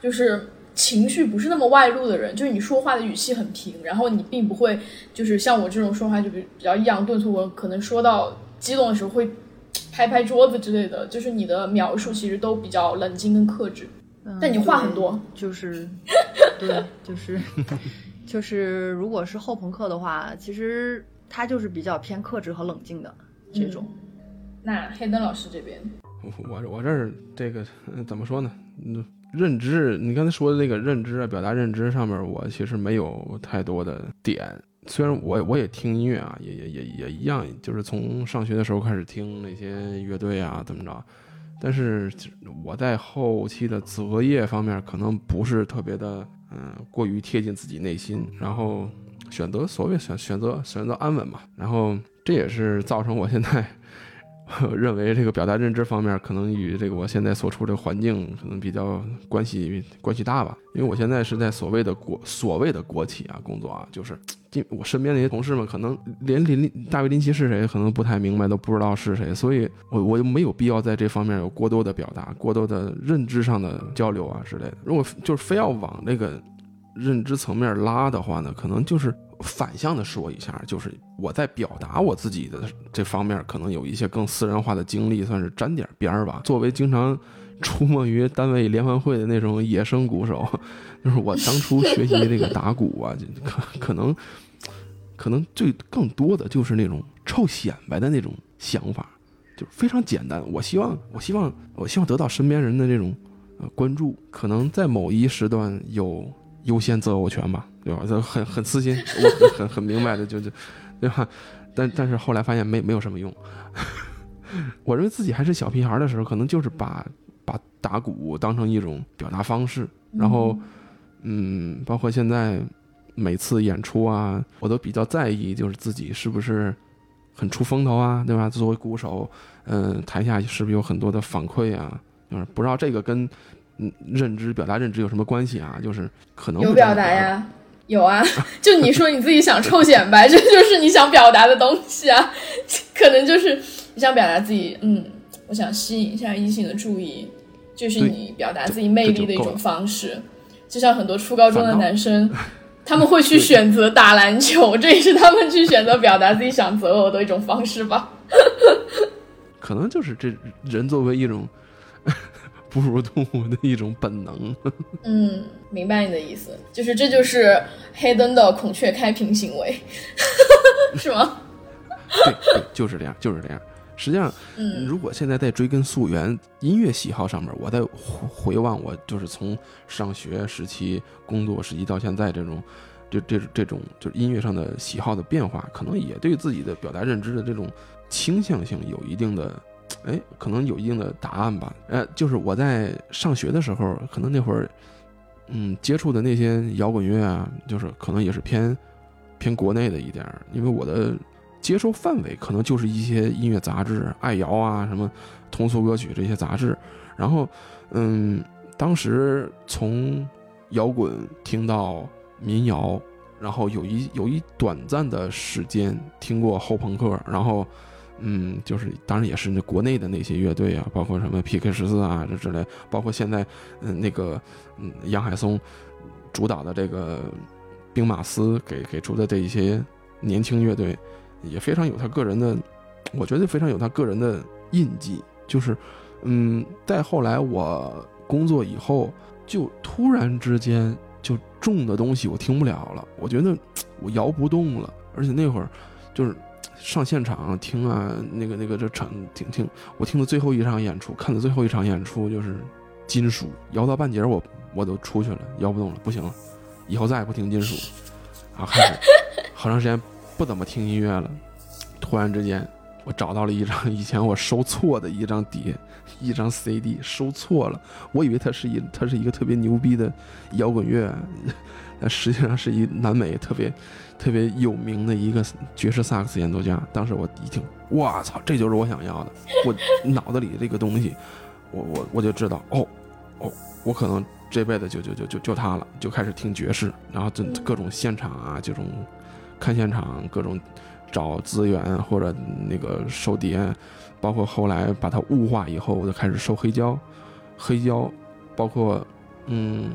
[0.00, 4.78] 就是情绪不是那么外露的人，就是你说话的语气很平，然后你并不会
[5.12, 9.30] 就是像我这种说话就比比较抑扬顿挫，我可能说到激动的时候会。
[9.92, 13.88] 拍拍桌子之类的，就是你的描述其实都比较冷静跟克制，
[14.40, 15.88] 但你话很多，就是
[16.58, 17.40] 对，就是
[18.26, 23.14] 就是如果是后朋克的话，其实他就是比较偏克制和冷静的
[23.52, 23.86] 这种。
[24.62, 25.80] 那黑灯老师这边，
[26.48, 27.64] 我我这儿这个
[28.06, 28.50] 怎么说呢？
[28.84, 34.60] 嗯，认知，你刚才说的那个认知啊，表达认知上面，我其实没有太多的点。
[34.86, 41.04] 虽然我我也听音乐啊，也也也也一样，就是从上学的时候开始听那些乐队啊，怎么着？
[41.60, 42.10] 但是
[42.64, 48.88] 我在后期的择业方面可能不是特别的，嗯，过于贴近自己内心，然后
[49.30, 53.64] 选择所谓选选择选择安稳嘛，然后这也是造成我现在。
[54.76, 64.18] 认为这个表达认知方面可能与这个我现在所处这个环境可能比较关系关系大吧，因为我现在是在所谓的国所谓的国企啊工作啊，就是
[64.68, 74.74] 我身边那些同事们可能连林大卫林奇是谁可能不太明白，都不知道是谁，所以我我就没有必要在这方面有过多的表达、过多的认知上的交流啊之类的。
[74.84, 76.42] 如果就是非要往那个
[76.94, 79.14] 认知层面拉的话呢，可能就是。
[79.42, 82.62] 反向的说一下，就是我在表达我自己的
[82.92, 86.42] 这方面，可能有一些更私人化的经历，算是沾点边儿吧。
[86.44, 87.18] 作为经常
[87.62, 90.46] 出没于单位联欢会的那种野生鼓手，
[91.02, 94.14] 就是我当初学习这个打鼓啊，可可能
[95.16, 99.08] 可能最更多的就是那种臭显摆的那种想法，
[99.56, 100.42] 就非常简单。
[100.52, 103.14] 我希望，我希望，我希望得到身边人的这种
[103.58, 106.30] 呃关注，可能在某一时段有。
[106.64, 108.02] 优先择偶权吧，对吧？
[108.06, 110.50] 这很很私心， 我很很明白的，就就，
[111.00, 111.26] 对吧？
[111.74, 113.34] 但但是后来发现没没有什么用。
[114.84, 117.06] 我认为自己还是小屁孩的时候，可能就是把
[117.44, 120.58] 把打鼓当成一种表达方式，然后，
[121.22, 122.60] 嗯，包括现在
[123.14, 126.74] 每次演出啊，我都比较在意，就是自己是不是
[127.34, 128.50] 很出风头啊，对吧？
[128.50, 129.30] 作为鼓手，
[129.64, 132.00] 嗯，台下是不是有很多的反馈啊？
[132.30, 133.28] 就是不知道这个跟。
[133.80, 135.80] 嗯，认知表达认知有什么关系啊？
[135.82, 137.42] 就是可能有表达呀，
[137.86, 138.22] 有啊。
[138.60, 142.30] 就你说你自己想臭显摆，这 就是你想表达的东西啊。
[142.94, 143.56] 可能就是
[143.94, 145.04] 你想表达自己，嗯，
[145.48, 147.30] 我想吸引一下异性的注意，
[147.74, 150.20] 就是你表达自己魅力的一种方式。
[150.68, 152.30] 就像很多初高中的男生，
[152.84, 158.10] 他们会去选择打篮球， 这也是他们去选择表达自己想择偶的一种方式吧。
[159.58, 160.32] 可能就是这
[160.64, 161.48] 人作为一种。
[162.70, 164.54] 哺乳动物的一种本能。
[165.04, 167.60] 嗯，明白你的意思，就是这就是
[167.92, 169.74] 黑灯的孔雀开屏行为，
[170.96, 171.38] 是吗？
[172.24, 173.60] 对对，就是这样，就是这样。
[173.96, 179.56] 实际上，嗯如果现在在追根溯源，音乐喜好上面，我在回回望我就是从
[179.86, 182.62] 上学时期、工作时期到现在这种，
[183.10, 187.70] 这这这种就是音乐上的喜好的变化，可能也对自己的表达认知的这种
[188.08, 189.54] 倾向性有一定的，
[190.04, 191.74] 哎，可能有一定的答案吧。
[191.88, 194.70] 呃，就是我在上学的时候，可能那会儿，
[195.48, 198.76] 嗯，接触的那些摇滚乐啊，就是可能也是偏
[199.38, 201.14] 偏国内的一点，因为我的
[201.60, 205.10] 接受范围可能就是一些音乐杂志，爱摇啊，什么
[205.50, 206.76] 通俗歌曲这些杂志。
[207.16, 207.48] 然后，
[207.90, 208.42] 嗯，
[208.78, 210.26] 当时从
[210.70, 211.12] 摇滚
[211.44, 212.98] 听到民谣，
[213.38, 217.66] 然后有一有一短暂的时间听过后朋克，然后，
[218.20, 223.44] 嗯，就是当然也是那国内的那些乐队啊，包括什么 PK 十四啊这之类，包括现在
[223.80, 224.40] 嗯那个
[224.78, 225.58] 嗯杨海松
[226.32, 227.20] 主导的这个
[227.92, 229.82] 兵马司给给出的这一些
[230.20, 230.96] 年轻乐队，
[231.42, 232.56] 也非常有他个人的，
[233.12, 234.40] 我觉得非常有他个人的
[234.70, 235.22] 印记。
[235.46, 235.76] 就是，
[236.22, 239.12] 嗯，再后来我工作以后，
[239.46, 243.56] 就突然之间就重的东西我听不了了，我觉得
[244.00, 245.68] 我摇不动了，而且那会儿
[246.14, 246.36] 就是
[246.78, 252.56] 上现场听啊，那个那个这场听听，我听的最后一场演出，看的最后一场演出就是
[253.06, 254.42] 金属，摇到半截儿我
[254.74, 256.34] 我都出去了，摇不动了，不行了，
[256.88, 257.76] 以后再也不听金属，
[258.56, 258.94] 然后开始
[259.54, 260.00] 好长时间
[260.38, 261.30] 不怎么听音乐了，
[262.00, 262.66] 突然之间
[263.04, 265.74] 我找到了一张以前我收错的一张碟，
[266.20, 267.80] 一张 CD 收错了，
[268.12, 270.12] 我以为它是一它是一个特别牛逼的
[270.52, 271.14] 摇滚乐，
[272.00, 273.72] 但 实际上是一南美特别
[274.20, 275.42] 特别有名的一个
[275.74, 276.78] 爵士萨克斯演奏家。
[276.92, 279.30] 当时我一听，我操，这就是我想要的，
[279.64, 279.74] 我
[280.10, 281.16] 脑子里这个东西，
[281.70, 282.86] 我我我就知道，哦
[283.38, 283.50] 哦，
[283.82, 288.84] 我可能这辈子就就就就就他了，就开始听爵士，然后就各种现场啊，这种
[289.58, 290.60] 看现场，各种
[291.10, 292.34] 找资源或者
[292.68, 293.58] 那个收碟，
[294.20, 296.98] 包括后来把它物化以后，我就开始收黑胶，
[297.56, 298.12] 黑胶，
[298.54, 299.04] 包括
[299.46, 299.90] 嗯，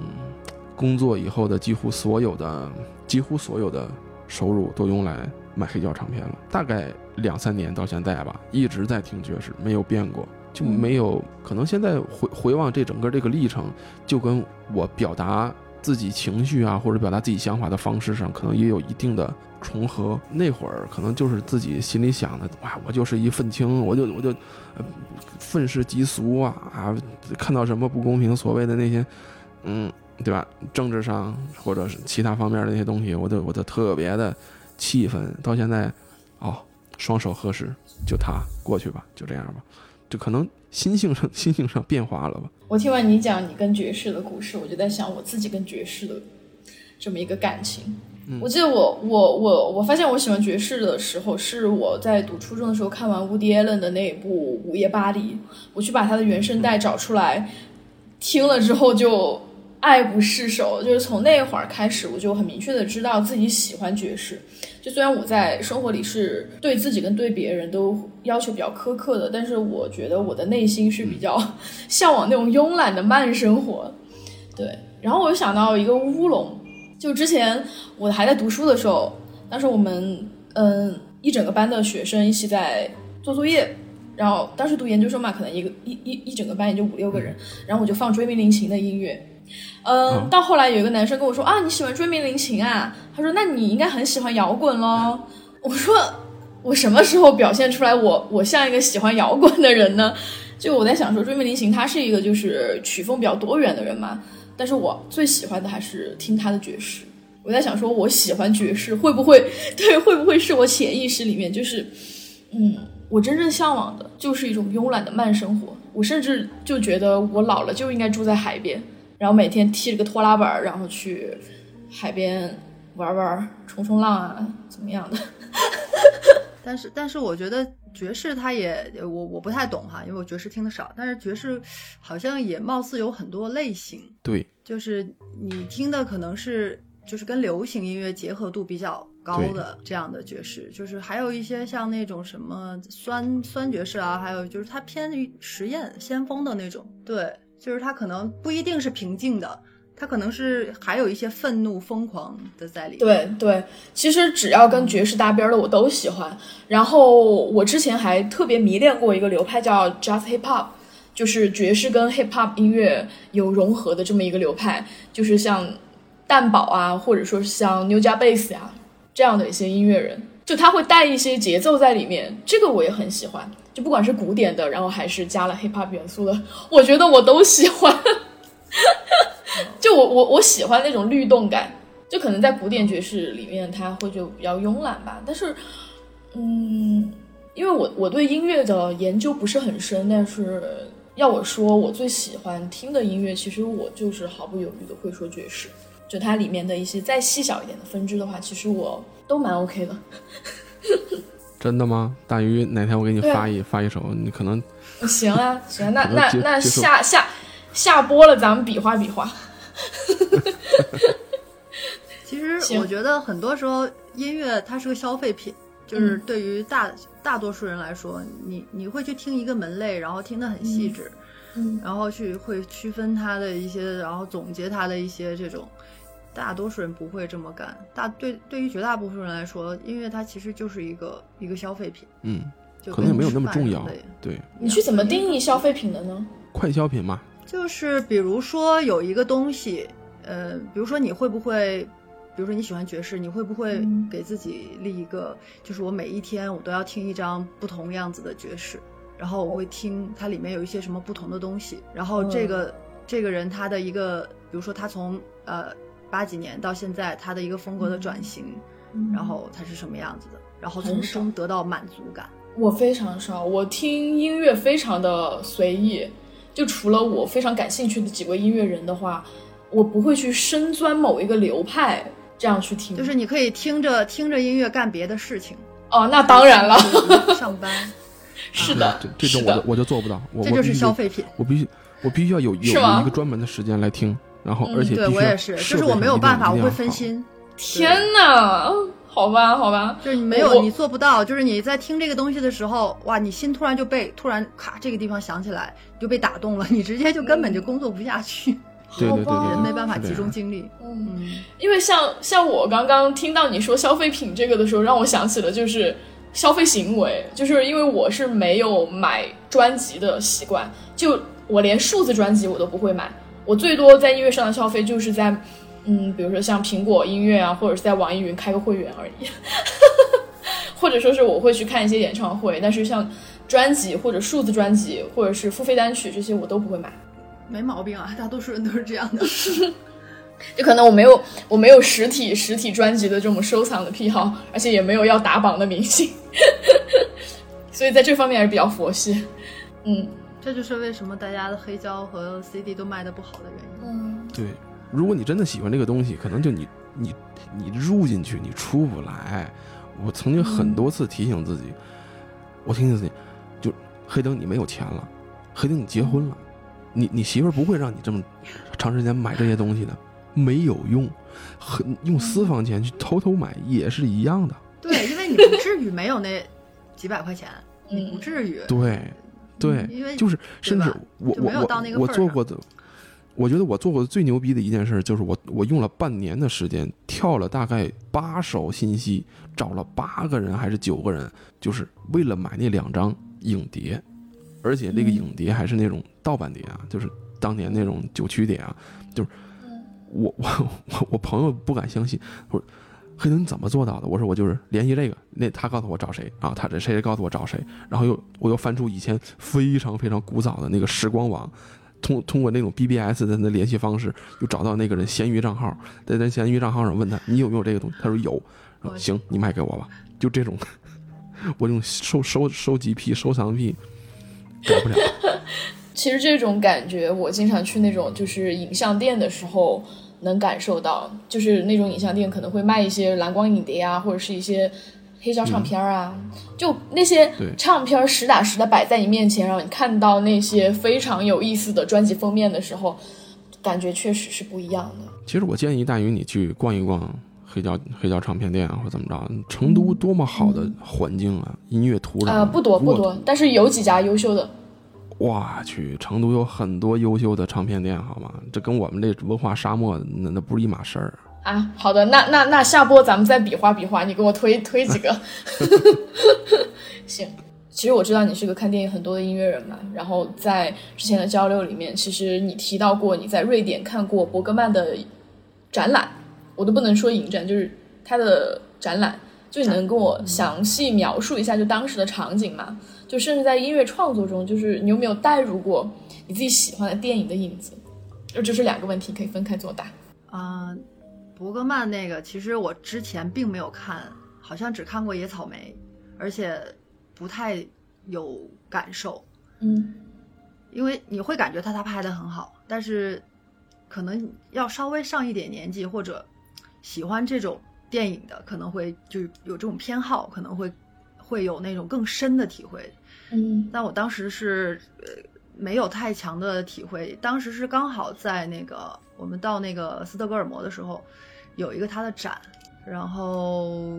[0.76, 2.72] 工作以后的几乎所有的
[3.06, 3.88] 几乎所有的
[4.28, 10.28] 收入都用来买黑胶唱片了，大概两三年到现在吧，一直在听爵士，没有变过。
[10.54, 13.66] 就没有可能现在回回望这整个这个历程，
[14.06, 14.42] 就跟
[14.74, 20.18] 我表达自己情绪啊，或者表达自己想法的方式上，可能也有一定的重合。
[20.32, 24.30] 那会儿可能就是自己心里想的，哇，我就是一愤青，我就我就、
[24.78, 24.86] 呃、
[25.40, 26.96] 愤世嫉俗啊啊！
[27.38, 29.06] 看到什么不公平，所谓的那些，
[29.64, 29.92] 嗯，
[30.24, 30.48] 对吧？
[30.74, 34.36] 政治上或者是其他方面的那些东西，我都我都特别的
[34.78, 35.34] 气愤。
[35.44, 35.92] 到现在，
[36.40, 36.58] 哦，
[36.98, 37.70] 双手合十，
[38.06, 39.56] 就他过去吧，就这样吧。
[40.10, 42.50] 就可能心性上心性上变化了吧。
[42.68, 46.16] 我听完你讲你跟爵士的故事，我就在想我自己跟爵士的
[47.00, 47.84] 这么一个感情。
[48.28, 55.20] 嗯我记得我我我我发现我喜欢爵士的时候，是我在读初中的时候看完 Woody Allen 的那一部《午夜巴黎》，
[55.74, 57.52] 我去把他的原声带找出来，
[58.20, 59.40] 听了之后就
[59.86, 60.82] 爱不释手。
[60.84, 64.42] 就是从那会儿开始，我就很明确的知道自己喜欢爵士。
[64.82, 71.40] 就虽然我在生活里是对自己跟对别人都要求比较苛刻的，但是我觉得我的内心是比较
[71.88, 73.94] 向往那种慵懒的慢生活。
[74.56, 74.68] 对，
[75.02, 76.60] 然后我就想到一个乌龙，
[76.98, 77.64] 就之前
[77.98, 79.12] 我还在读书的时候，
[79.50, 82.90] 当时我们嗯一整个班的学生一起在
[83.24, 83.76] 做作业，
[84.16, 87.36] 然后当时读研究生嘛，可能一个一一一整个班也就五六个人，
[87.68, 89.20] 然后我就放追命林琴的音乐。
[89.84, 92.96] 嗯，到后来有一个男生跟我说啊，你喜欢追名林琴啊？
[93.16, 95.20] 他说那你应该很喜欢摇滚喽。
[95.62, 95.96] 我说
[96.62, 100.14] 我什么时候表现出来我我像一个喜欢摇滚的人呢？
[100.58, 104.24] 就我在想说，追名林琴他是一个就是曲风比较多元的人嘛，
[104.56, 107.04] 但是我最喜欢的还是听他的爵士。
[107.44, 109.46] 我在想说，我喜欢爵士会不会
[109.78, 111.86] 对会不会是我潜意识里面就是
[112.52, 112.78] 嗯，
[113.10, 115.76] 我真正向往的就是一种慵懒的慢生活。
[115.94, 118.82] 我甚至就觉得我老了就应该住在海边。
[119.18, 121.38] 然后每天踢着个拖拉板，然后去
[121.90, 122.58] 海边
[122.96, 125.18] 玩玩、冲冲浪啊，怎么样的？
[126.64, 130.92] 但是，但是我觉得爵士它也我我不太懂哈，因为我爵士听的少。
[130.98, 131.62] 但是爵士
[132.00, 135.08] 好像也貌似有很多类型，对，就是
[135.40, 147.32] 你听的可能是就是跟流行音乐结合度比较高的这样的爵士，就是还有一些像那种什么酸酸爵士啊，还有就是它偏于实验先锋的那种，对。
[147.66, 149.60] 就是它可能不一定是平静的，
[149.98, 153.00] 它可能是还有一些愤怒、疯狂的在里面。
[153.00, 156.38] 对对，其实只要跟爵士搭边的我都喜欢。
[156.68, 160.68] 然后我之前还特别迷恋过一个流派叫 Jazz Hip Hop，
[161.16, 165.68] 就是爵士跟 Hip Hop 音乐有融合的这么一个流派，就是像
[166.28, 168.72] 蛋堡啊，或者说是像 New j a Bass 呀、
[169.12, 173.50] 这样的一些音乐人，就他会带一些节奏在里面，这个我也很喜欢。
[173.76, 177.96] 就不管是古典的，然后还是加了 hip hop 元素的，我觉得我都喜欢。
[179.80, 181.72] 就我我我喜欢那种律动感，
[182.10, 185.22] 就可能在古典爵士里面，它会就比较慵懒吧。
[185.26, 185.56] 但是，
[186.34, 187.14] 嗯，
[187.54, 195.70] 因为我我对音乐的研究不是很深，但是要我说我最喜欢听的音乐，其实我就是毫不犹豫的会说爵士。
[196.08, 199.98] 就它里面的一些再细小一点的分支的话，其实我都蛮 OK 的。
[201.60, 202.16] 真的吗？
[202.28, 204.62] 大鱼，哪天我给你发一、发一首，你可能
[205.08, 207.26] 行啊， 行啊，那那那下下
[207.74, 209.32] 下播了，咱们比划比划。
[212.24, 215.54] 其实我觉得很多时候音乐它是个消费品，
[215.88, 216.92] 就是对于大、
[217.24, 221.12] 大多数人来说，你你会去听一个门类，然后听得很细致，
[221.56, 225.68] 嗯然后去会区分它的一些，然后总结它的一些这种。
[226.36, 232.44] 大多数人不会这么干，大对对于绝大部分人来说，音乐它其实就是一个一个消费品，嗯，
[232.82, 233.88] 就可能也没有那么重要。
[234.22, 236.28] 对，你去怎么定义消费品的呢？
[236.52, 239.88] 快消品嘛，就是比如说有一个东西，
[240.24, 241.84] 呃，比如说你会不会，
[242.36, 244.08] 比如说你喜欢爵士，你会不会嗯。
[244.12, 248.80] 给自己立一个，就是我每一天我都要听一张不同样子的爵士，
[249.18, 252.74] 然后我会听它里面有一些什么不同的东西，然后这个、
[253.08, 255.72] 这个人他的一个，比如说他从呃
[256.10, 258.56] 八几年到现在他的一个风格的转型，
[259.14, 262.30] 然后他是什么样子的，然后从中得到满足感。
[262.58, 266.10] 我非常少，我听音乐非常的随意，
[266.54, 269.26] 就除了我非常感兴趣的几位音乐人的话，
[269.70, 272.96] 我不会去深钻某一个流派这样去听。
[272.96, 275.58] 就是你可以听着听着音乐干别的事情，
[275.92, 276.78] 哦，那当然了，
[277.36, 277.92] 上班，
[278.54, 281.26] 是的，这这种我就我就做不到，我这就是消费品。
[281.36, 281.68] 我必须
[282.02, 286.70] 我必须要有有一个专门的时间来听，然后嗯对我也是，就是我没有办法，我会。
[286.70, 287.26] 分心，
[287.58, 288.72] 天哪，
[289.08, 298.52] 好吧，好吧，就是你没有，你做不到，就是你在听这个东西的时候，哇，你心突然就被突然咔这个地方想起来，你就被打动了，你直接就根本就工作不下去，
[299.00, 300.70] 对对对对好吧人对，没办法集中精力。
[300.84, 305.96] 嗯，嗯，因为像像我刚刚听到你说消费品这个的时候，让我想起了就是
[306.34, 313.10] 消费行为，就是因为我是没有买专辑的习惯，就我连数字专辑我都不会买，
[313.46, 315.36] 我最多在音乐上的消费就是在
[315.86, 319.28] 嗯，比如说像苹果音乐啊，或者是在网易云开个会员而已，
[320.76, 323.10] 或者说是我会去看一些演唱会，但是像
[323.48, 326.92] 专辑或者数字专辑或者是付费单曲这些我都不会买。
[327.48, 329.24] 没毛病啊，大多数人都是这样的。
[330.58, 336.10] 就可能我没有我没有实体实体专辑的这种收藏的癖好，而且也没有要打榜的明星，
[337.72, 339.24] 所以在这方面还是比较佛系。
[339.86, 340.06] 嗯
[340.46, 343.90] 这就是为什么大家的黑胶和 CD 都卖的不好的原因。
[343.90, 344.46] 嗯，对，
[344.92, 347.16] 如果你真的喜欢这个东西，可能就你你
[347.58, 349.52] 你入进去，你出不来。
[350.06, 351.74] 我曾经很多次提醒自己，
[352.64, 353.12] 我提醒自己，
[353.60, 353.74] 就
[354.08, 355.08] 黑灯你没有钱了，
[355.52, 356.38] 黑灯你结婚了，
[356.94, 358.22] 你你媳妇儿不会让你这么
[358.78, 359.98] 长时间买这些东西的，
[360.36, 361.10] 没有用，
[361.58, 364.56] 很用私房钱去偷偷买也是一样的。
[364.80, 366.46] 对，因为你不至于没有那
[366.96, 367.50] 几百块钱，
[367.90, 368.62] 你不嗯至于。
[368.68, 369.12] 对，
[369.60, 372.58] 对，嗯因为就是甚至我我我我做过的，
[373.36, 379.26] 我觉得我做过的最牛逼的一件事就是我我用了半年的时间，跳了大概八首信息，
[379.56, 381.30] 找了八个人还是九个人，
[381.60, 384.02] 就是为了买那两张影碟，
[384.62, 385.14] 而且那个嗯。
[385.14, 388.76] 影碟还是那种盗版碟啊，就是当年那种九曲碟啊，
[389.14, 389.30] 就是
[390.10, 390.50] 我我
[390.86, 392.66] 我我朋友不敢相信，我说
[393.18, 394.08] 黑灯你怎么做到的？
[394.08, 396.32] 我说我就是联系这个，那他告诉我找谁？
[396.40, 397.60] 啊，他这谁告诉我找谁，
[397.90, 401.50] 然后又我又翻出以前非常非常古早的那个时光网，
[402.02, 408.42] 通通过那种 BBS 的那联系方式，又找到那个人闲鱼账号，在那闲鱼账号上问他你有没有这个东西，他说有，
[408.98, 409.88] 行，你卖给我吧，
[410.20, 410.58] 就这种，
[411.58, 413.76] 我这种收收收集癖、收藏癖
[414.64, 414.96] 改不了。
[415.94, 419.82] 其实这种感觉，我经常去那种就是影像店的时候
[420.22, 424.72] 能感受到，就是那种影像店可能会卖一些蓝光影碟啊，或者是一些
[425.22, 426.16] 黑胶唱片啊，
[426.58, 432.96] 就那些唱片实打实的摆在你面前，让你看到那些非常有意思的专辑封面的时候，
[433.62, 435.12] 感觉确实是不一样的。
[435.26, 437.14] 其实我建议大鱼你去逛一逛
[437.46, 439.32] 黑胶黑胶唱片店啊，或者怎么着。
[439.50, 444.50] 成都多么好的环境啊，音乐土壤啊、不多不多，但是有几家优秀的。
[445.18, 448.34] 我去，成都有很多优秀的唱片店，好吗？
[448.52, 451.18] 这跟我们这文化沙漠那那不是一码事儿。
[451.44, 455.16] 啊，好的，那那那下播咱们再比划比划，你给我推 推几个。
[457.06, 457.28] 行，
[457.70, 464.98] 其实我知道你是个看电影很多的音乐人嘛，然后在之前的交流里面，其实你提到过你在瑞典看过伯格曼的
[465.72, 466.10] 展览，
[466.56, 467.72] 我都不能说影展，就是
[468.04, 469.18] 他的展览，
[469.50, 472.78] 就你能跟我详细描述一下就当时的场景吗？
[473.08, 475.90] 就甚至在音乐创作中，就是你有没有带入过
[476.28, 477.74] 你自己喜欢的电影的影子？
[478.28, 479.88] 就这是两个问题，可以分开作答。
[480.28, 480.76] 啊、
[481.36, 485.74] 伯格曼那个其实我之前并没有看，好像只看过《野草莓》，
[486.20, 486.62] 而且
[487.14, 487.66] 不太
[488.08, 488.40] 有
[488.70, 489.24] 感受，
[489.60, 489.94] 嗯
[490.72, 493.24] 因为你会感觉他他拍的很好，但是
[493.88, 496.26] 可能要稍微上一点年纪或者
[496.82, 497.58] 喜欢这种
[497.90, 500.70] 电影的，可能会就有这种偏好，可能会
[501.26, 502.94] 会有那种更深的体会。
[503.32, 505.08] 嗯但我当时是呃
[505.58, 511.04] 没有太强的体会，当时是刚好在那个我们到那个斯德哥尔摩的时候，
[511.56, 512.40] 有一个他的展，
[512.86, 513.98] 然后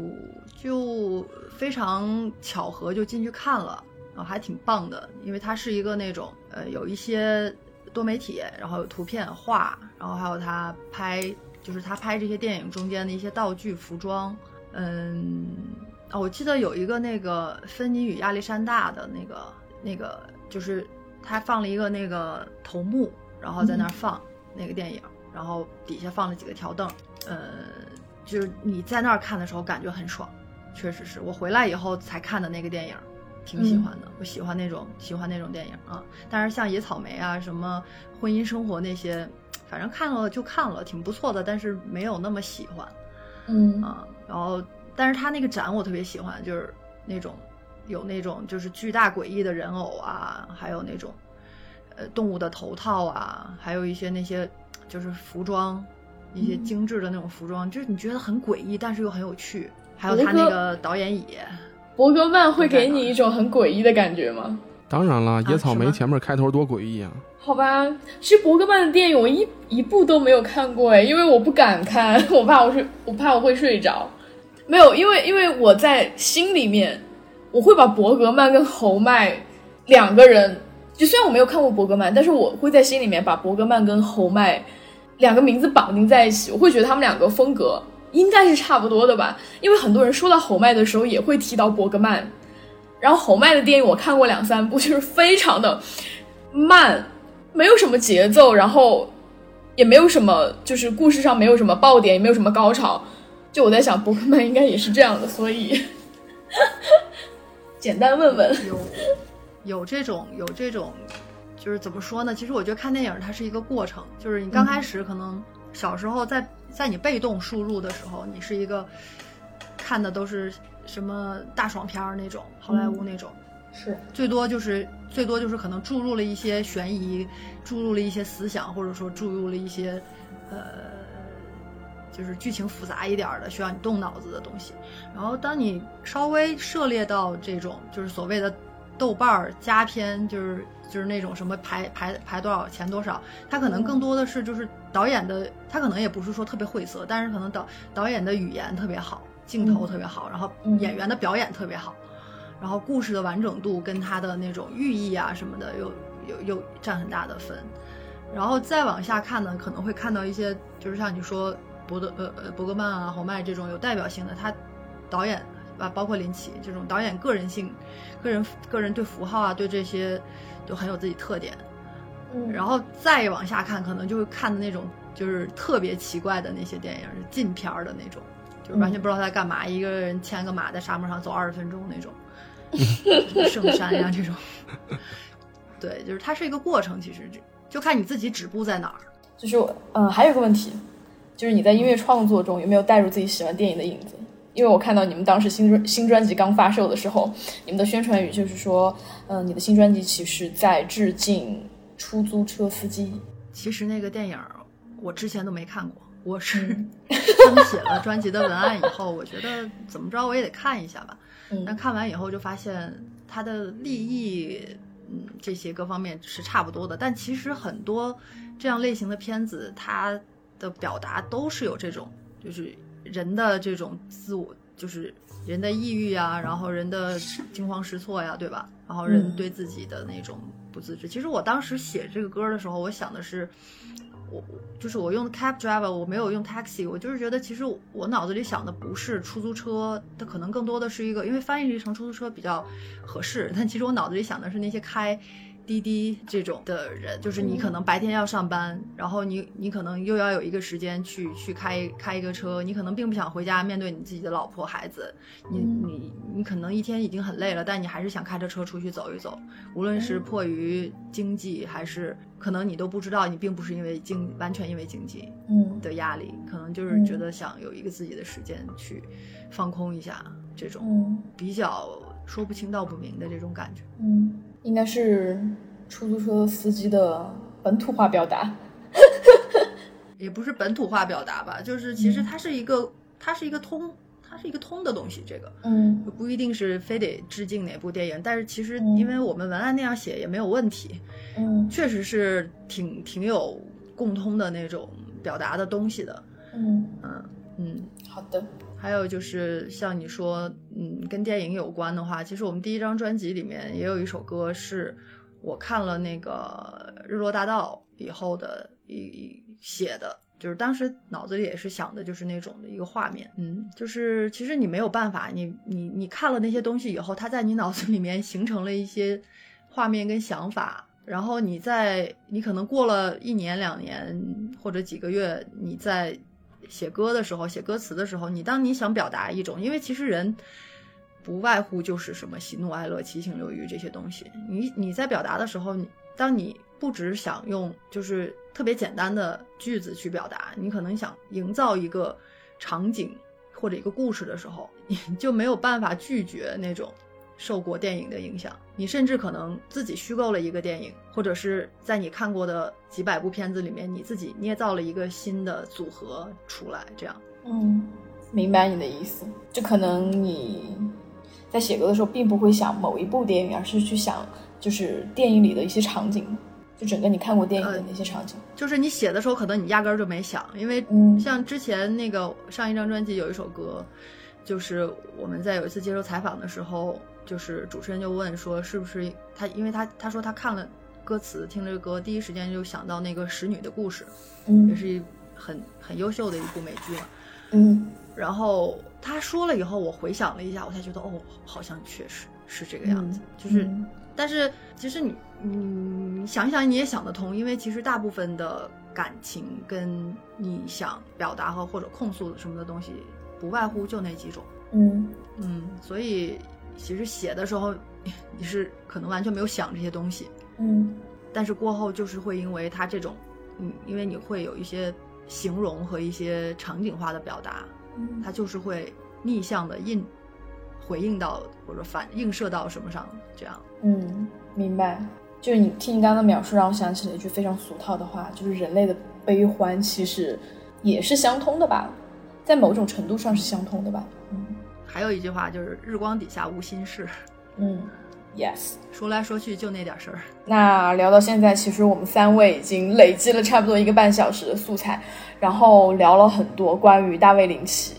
[0.56, 3.82] 就非常巧合就进去看了，
[4.14, 7.52] 然后还挺棒的，因为它是一个那种呃有一些
[7.92, 14.36] 多媒体，然后有图片画，然后还有他拍就是他拍这些电影中间的一些道具服装，
[14.72, 15.46] 嗯。
[16.10, 19.52] 啊，我记得有一个那个芬妮与亚历山大的那个
[19.82, 20.86] 那个，就是
[21.22, 24.20] 他放了一个那个头目，然后在那儿放
[24.54, 25.02] 那个电影，
[25.34, 26.88] 然后底下放了几个条凳，
[27.26, 27.38] 呃，
[28.24, 30.28] 就是你在那儿看的时候感觉很爽，
[30.74, 32.94] 确实是我回来以后才看的那个电影，
[33.44, 36.02] 挺喜欢的，我喜欢那种喜欢那种电影啊。
[36.30, 37.82] 但是像野草莓啊，什么
[38.20, 39.28] 婚姻生活那些，
[39.68, 42.86] 反正看了就看了，挺不错的，但是没有那么喜欢。
[43.48, 44.62] 嗯啊，然后
[44.96, 46.72] 但是他那个展我特别喜欢，就是
[47.04, 47.34] 那种
[47.86, 51.12] 有那种就是巨大诡异的人偶啊，还有那种
[51.96, 54.48] 呃动物的头套啊，还有一些那些
[54.88, 55.84] 就是服装，
[56.34, 59.70] 一些嗯精致的那种服装，就是你觉得很诡异，但是又很有趣。
[59.98, 61.24] 还有他那个导演椅，
[61.96, 64.58] 伯格曼会给你一种很诡异的感觉吗？
[64.88, 67.10] 当然了，野草莓前面开头多诡异啊！
[67.38, 67.86] 好吧，
[68.20, 74.08] 其实伯格曼的电影我一一部都没有看过哎，因为我不敢看， 我怕我睡，我怕我会睡着。
[74.66, 77.00] 没有，因为因为我在心里面，
[77.52, 79.36] 我会把伯格曼跟侯麦
[79.86, 80.60] 两个人，
[80.92, 84.64] 就虽然我没有看过伯格曼，但是我会在心里面把伯格曼跟侯麦
[85.18, 87.80] 两个名字绑定在一起，我会觉得他们两个风格
[88.12, 89.38] 应该是差不多的吧。
[89.60, 92.28] 因为很多人说到侯麦的时候，也会提到伯格曼。
[92.98, 95.80] 然后侯麦的电影我看过两三部，就是非常的
[96.50, 97.06] 慢，
[97.52, 99.08] 没有什么节奏，然后
[99.76, 103.00] 也没有什么，就是故事上没有什么爆点，也没有什么高潮。
[103.56, 105.82] 就我在想，伯克曼应该也是这样的，所以
[107.80, 108.54] 简单问问。
[108.66, 108.78] 有
[109.64, 110.92] 有这种有这种，
[111.58, 112.34] 就是怎么说呢？
[112.34, 115.42] 其实我觉得看电影它是一个过程，就是你刚开始可能
[115.72, 118.86] 小时候在在你被动输入的时候，你是一个
[119.74, 120.52] 看的都是
[120.84, 123.30] 什么大爽片儿那种，好莱坞那种，
[123.72, 127.26] 是，最多就是最多就是可能注入了一些悬疑，
[127.64, 129.98] 注入了一些思想，或者说注入了一些
[130.50, 130.94] 呃。
[132.16, 134.72] 就是剧情复杂一点儿的，需要你动脑子的东西。
[135.14, 138.54] 然后当你稍微涉猎到这种就是所谓的
[138.96, 151.94] 豆瓣儿佳片，就是就是那种什么排排排多少钱多少，它可能更多的是就是导演的，他可能也不是说特别晦涩，但是可能导导演的语言特别好，镜头特别好，然后嗯演员的表演特别好，
[152.62, 155.92] 然后故事的完整度跟他的那种寓意啊什么的又
[156.26, 157.58] 又又占很大的分。
[158.34, 161.54] 然后再往下看呢，可能会看到一些就是像你说。
[161.86, 164.52] 伯德呃呃伯格曼啊、侯麦这种有代表性的，他
[165.08, 165.42] 导演
[165.78, 167.72] 啊，包括林奇这种导演个人性、
[168.22, 170.20] 个人个人对符号啊，对这些
[170.66, 171.56] 都很有自己特点。
[172.34, 174.84] 嗯然后再往下看，可能就会看的那种
[175.14, 178.20] 就是特别奇怪的那些电影，是禁片儿的那种，
[178.62, 182.12] 就是完全不知道他在干嘛，一个人牵个马在沙漠上走二十分钟那种，
[183.48, 184.34] 圣山呀、这种。
[185.78, 189.00] 对，就是它是一个过程，其实就就看你自己止步在哪儿。
[189.36, 190.72] 就是我，嗯、还有一个问题，
[191.36, 194.14] 就是你在音乐创作中有没有带入自己喜欢电影的影子？
[194.54, 197.30] 因为我看到你们当时新专新专辑刚发售的时候，
[197.66, 201.62] 你们的宣传语就是说，嗯、你的新专辑其实在致敬
[201.98, 203.12] 出租车司机。
[203.52, 204.50] 其实那个电影儿
[205.02, 206.90] 我之前都没看过，我是嗯
[207.44, 211.18] 他们写了专辑的文案以后，我觉得怎么着我也得看一下吧。
[211.66, 212.92] 但嗯看完以后就发现
[213.28, 214.66] 它的立意，
[215.10, 216.96] 嗯，这些各方面是差不多的。
[216.96, 218.18] 但其实很多
[218.58, 220.18] 这样类型的片子，它
[220.58, 222.10] 的表达都是有这种，
[222.42, 225.12] 就是人的这种自我，就是
[225.46, 227.18] 人的抑郁啊，然后人的
[227.52, 228.68] 惊慌失措呀，对吧？
[228.86, 230.38] 然后人嗯对自己的那种
[230.72, 231.08] 不自知。
[231.08, 233.48] 其实我当时写这个歌的时候，我想的是。
[234.28, 234.42] 我
[234.80, 242.66] 就是我用 cab driver，我没有用 taxi，我就是觉得其实我脑子里想的不是出租车，它可能更多的是一个，因为翻译成出租车比较
[243.06, 245.16] 合适，但其实我脑子里想的是那些开
[245.66, 255.12] 滴滴这种的人，就是你可能白天要上班，然后你你可能又要有一个时间去去开开一个车，你可能并不想回家面对你自己的老婆孩子，
[255.50, 255.82] 你嗯。
[255.86, 259.38] 你你可能一天已经很累了，但你还是想开着车出去走一走，
[259.74, 265.80] 无论是迫于经济，还是可能你都不知道，你并不是因为经完全因为经济嗯。
[265.80, 269.02] 的压力，可能就是觉得想有一个自己的时间去
[269.50, 271.22] 放空一下，这种嗯。
[271.36, 271.88] 比较
[272.26, 273.82] 说不清道不明的这种感觉。
[273.98, 274.34] 嗯，
[274.66, 275.40] 应该是
[275.88, 278.52] 出租车司机的本土化表达。
[280.18, 282.90] 也不是本土化表达吧，就是其实嗯它是一个，
[283.20, 283.92] 它是一个通，
[284.28, 291.00] 它是一个通的东西，这个嗯不一定是非得致敬哪部电影，但是其实嗯因为我们文案那样写也没有问题，
[291.36, 293.60] 嗯确实是挺挺有
[293.94, 294.88] 共通的那种
[295.22, 296.22] 表达的东西的，
[296.54, 297.24] 嗯，嗯
[297.58, 297.82] 嗯。
[298.08, 298.42] 好的。
[298.78, 304.96] 还有就是像你说，嗯，跟电影有关的话，其实我们第一张专辑里面也有一首歌是
[305.40, 319.20] 我看了那个《日落大道》以后的一一写的，就是当时脑子里也是想的就是那种的一个画面，嗯，就是其实你没有办法，你你你看了那些东西以后，它在你脑子里面形成了一些
[319.70, 320.82] 画面跟想法。
[321.04, 324.20] 然后你在你可能过了一年两年
[324.60, 326.18] 或者几个月，你在
[326.68, 330.36] 写歌的时候，写歌词的时候，你当你想表达一种，因为其实人
[331.22, 334.30] 不外乎就是什么喜怒哀乐、七情六欲这些东西。
[334.48, 342.16] 你你在表达的时候，你当你不只想用就是特别简单的句子去表达，你可能想营造一个
[342.58, 343.16] 场景
[343.52, 346.92] 或者一个故事的时候，你就没有办法拒绝那种
[347.36, 348.52] 受过电影的影响。
[348.76, 357.16] 你甚至可能自己虚构了一个电影，或者是在你看过的几百部片子里面，你自己捏造了一个新的组合出来，这样。
[357.44, 357.86] 嗯，
[358.32, 359.24] 明白你的意思。
[359.52, 360.76] 就可能你
[361.50, 364.26] 在写歌的时候，并不会想某一部电影，而是去想
[364.60, 366.36] 就是电影里的一些场景，
[366.76, 368.36] 就整个你看过电影的那些场景。
[368.54, 373.82] 就是你写的时候，可能你压根儿就没想，因为嗯像之前那个上一张专辑有一首歌，
[374.44, 380.66] 就是我们在有一次接受采访的时候，就是主持人就问说是不是他，因为他他说他看了
[381.04, 384.06] 歌词，听了这个歌，第一时间就想到那个使女的故事，
[384.46, 385.02] 嗯也嗯是一
[385.34, 387.06] 很很优秀的一部美剧嘛。
[387.50, 391.12] 嗯然后他说了以后，我回想了一下，我才觉得哦，
[391.44, 393.64] 好像确实是这个样子，就是。
[393.64, 393.84] 嗯
[394.18, 402.92] 但是其实你你想一想，你也想得通，因为其实大部分的感情跟你想表达和或者控诉的什么的东西，
[403.38, 404.42] 不外乎就那几种。
[404.72, 406.38] 嗯嗯，所以
[406.76, 407.74] 其实写的时候，
[408.38, 410.94] 你是可能完全没有想这些东西，嗯
[411.32, 413.14] 但是过后就是会因为它这种，
[413.58, 414.94] 嗯，因为你会有一些
[415.26, 417.64] 形容和一些场景化的表达，
[417.96, 420.04] 嗯它就是会逆向的印
[420.86, 423.06] 回应到或者反映射到什么上，
[423.36, 423.60] 这样。
[423.82, 425.04] 嗯，明白。
[425.38, 430.38] 就是你听你刚刚的描述，让我想起了一句非常俗套的话，就是人类的悲欢其实
[430.82, 431.90] 也是相通的吧，
[432.44, 434.02] 在某种程度上是相通的吧。
[434.96, 437.06] 嗯还有一句话就是“日光底下无心事
[437.58, 437.82] 嗯
[438.34, 440.20] ，yes。”，说来说去就那点事儿。
[440.46, 444.98] 那聊到现在，其实我们三位已经累积了差不多一个半小时的素材，
[445.38, 447.94] 然后聊了很多关于大卫林奇，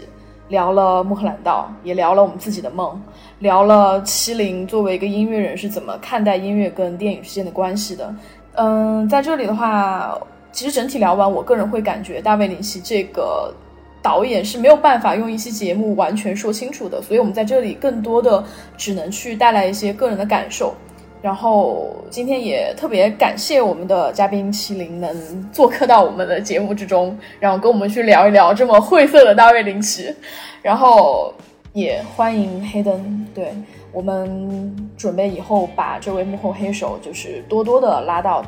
[0.47, 2.99] 聊了穆赫兰道，也聊了我们自己的梦，
[3.37, 8.15] 聊了七零作为一个音乐人是怎么看待音乐跟电影之间的关系的。
[8.55, 10.17] 嗯，在这里的话，
[10.51, 13.53] 其实整体聊完，我个人会感觉大卫林奇这个
[14.01, 18.43] 导演是没有办法用一期节目完全说清楚的，所以我们在这里更多的
[18.77, 20.73] 只能去带来一些个人的感受。
[21.19, 30.13] 然后今天也特别感谢我们的嘉宾麒麟能做客到我们的节目之中，然后跟我们去聊一聊这么晦涩的大卫林奇，
[30.61, 31.33] 然后
[31.73, 33.51] 也欢迎黑灯，对
[33.91, 38.45] 我们准备以后把这位幕后黑手就是多多的拉到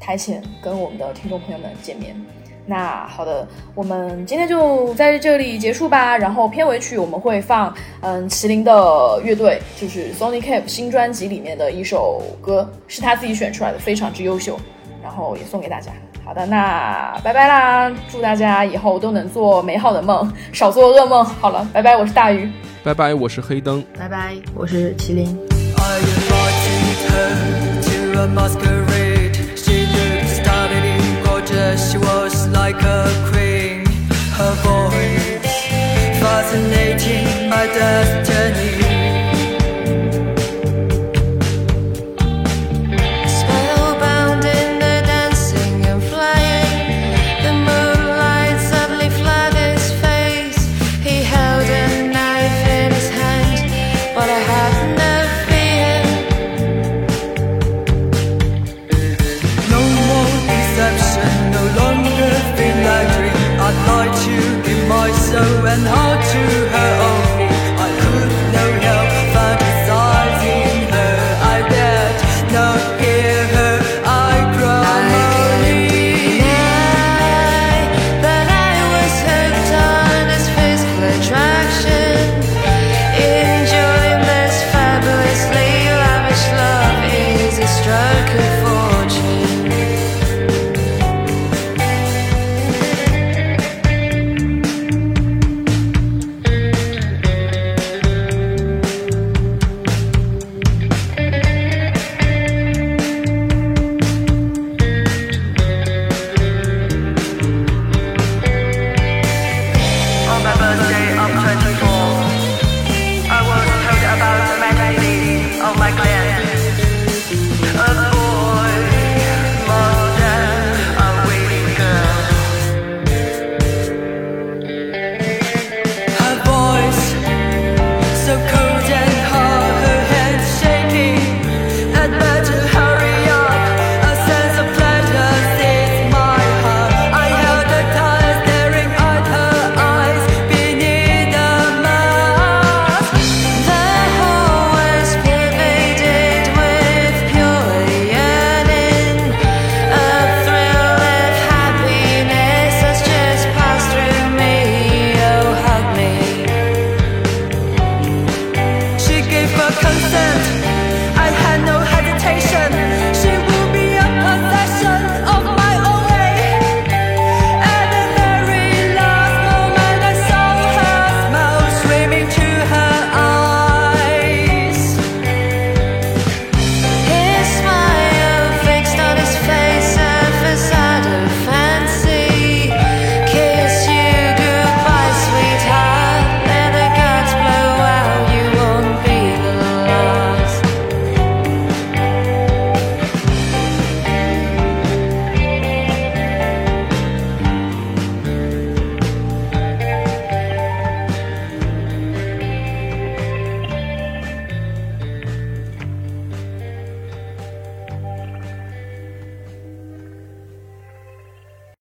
[0.00, 2.14] 台前，跟我们的听众朋友们见面。
[2.66, 6.16] 那好的，我们今天就在这里结束吧。
[6.16, 14.58] 然后片尾曲我们会放，嗯，麒麟的乐队就是 Sony Cap 新专辑里面的一首歌，是他自己选出来的，非常之优秀，
[15.02, 15.92] 然后也送给大家。
[16.24, 17.92] 好的，那拜拜啦！
[18.10, 21.22] 祝大家以后都能做美好的梦，少做噩梦。
[21.22, 22.50] 好了，拜拜，我是大鱼。
[22.82, 23.84] 拜拜，我是黑灯。
[23.98, 25.38] 拜拜，我是麒麟。
[31.64, 31.92] Gorgeous.
[31.92, 33.86] She was like a queen.
[34.36, 35.42] Her voice
[36.20, 38.93] fascinating my destiny.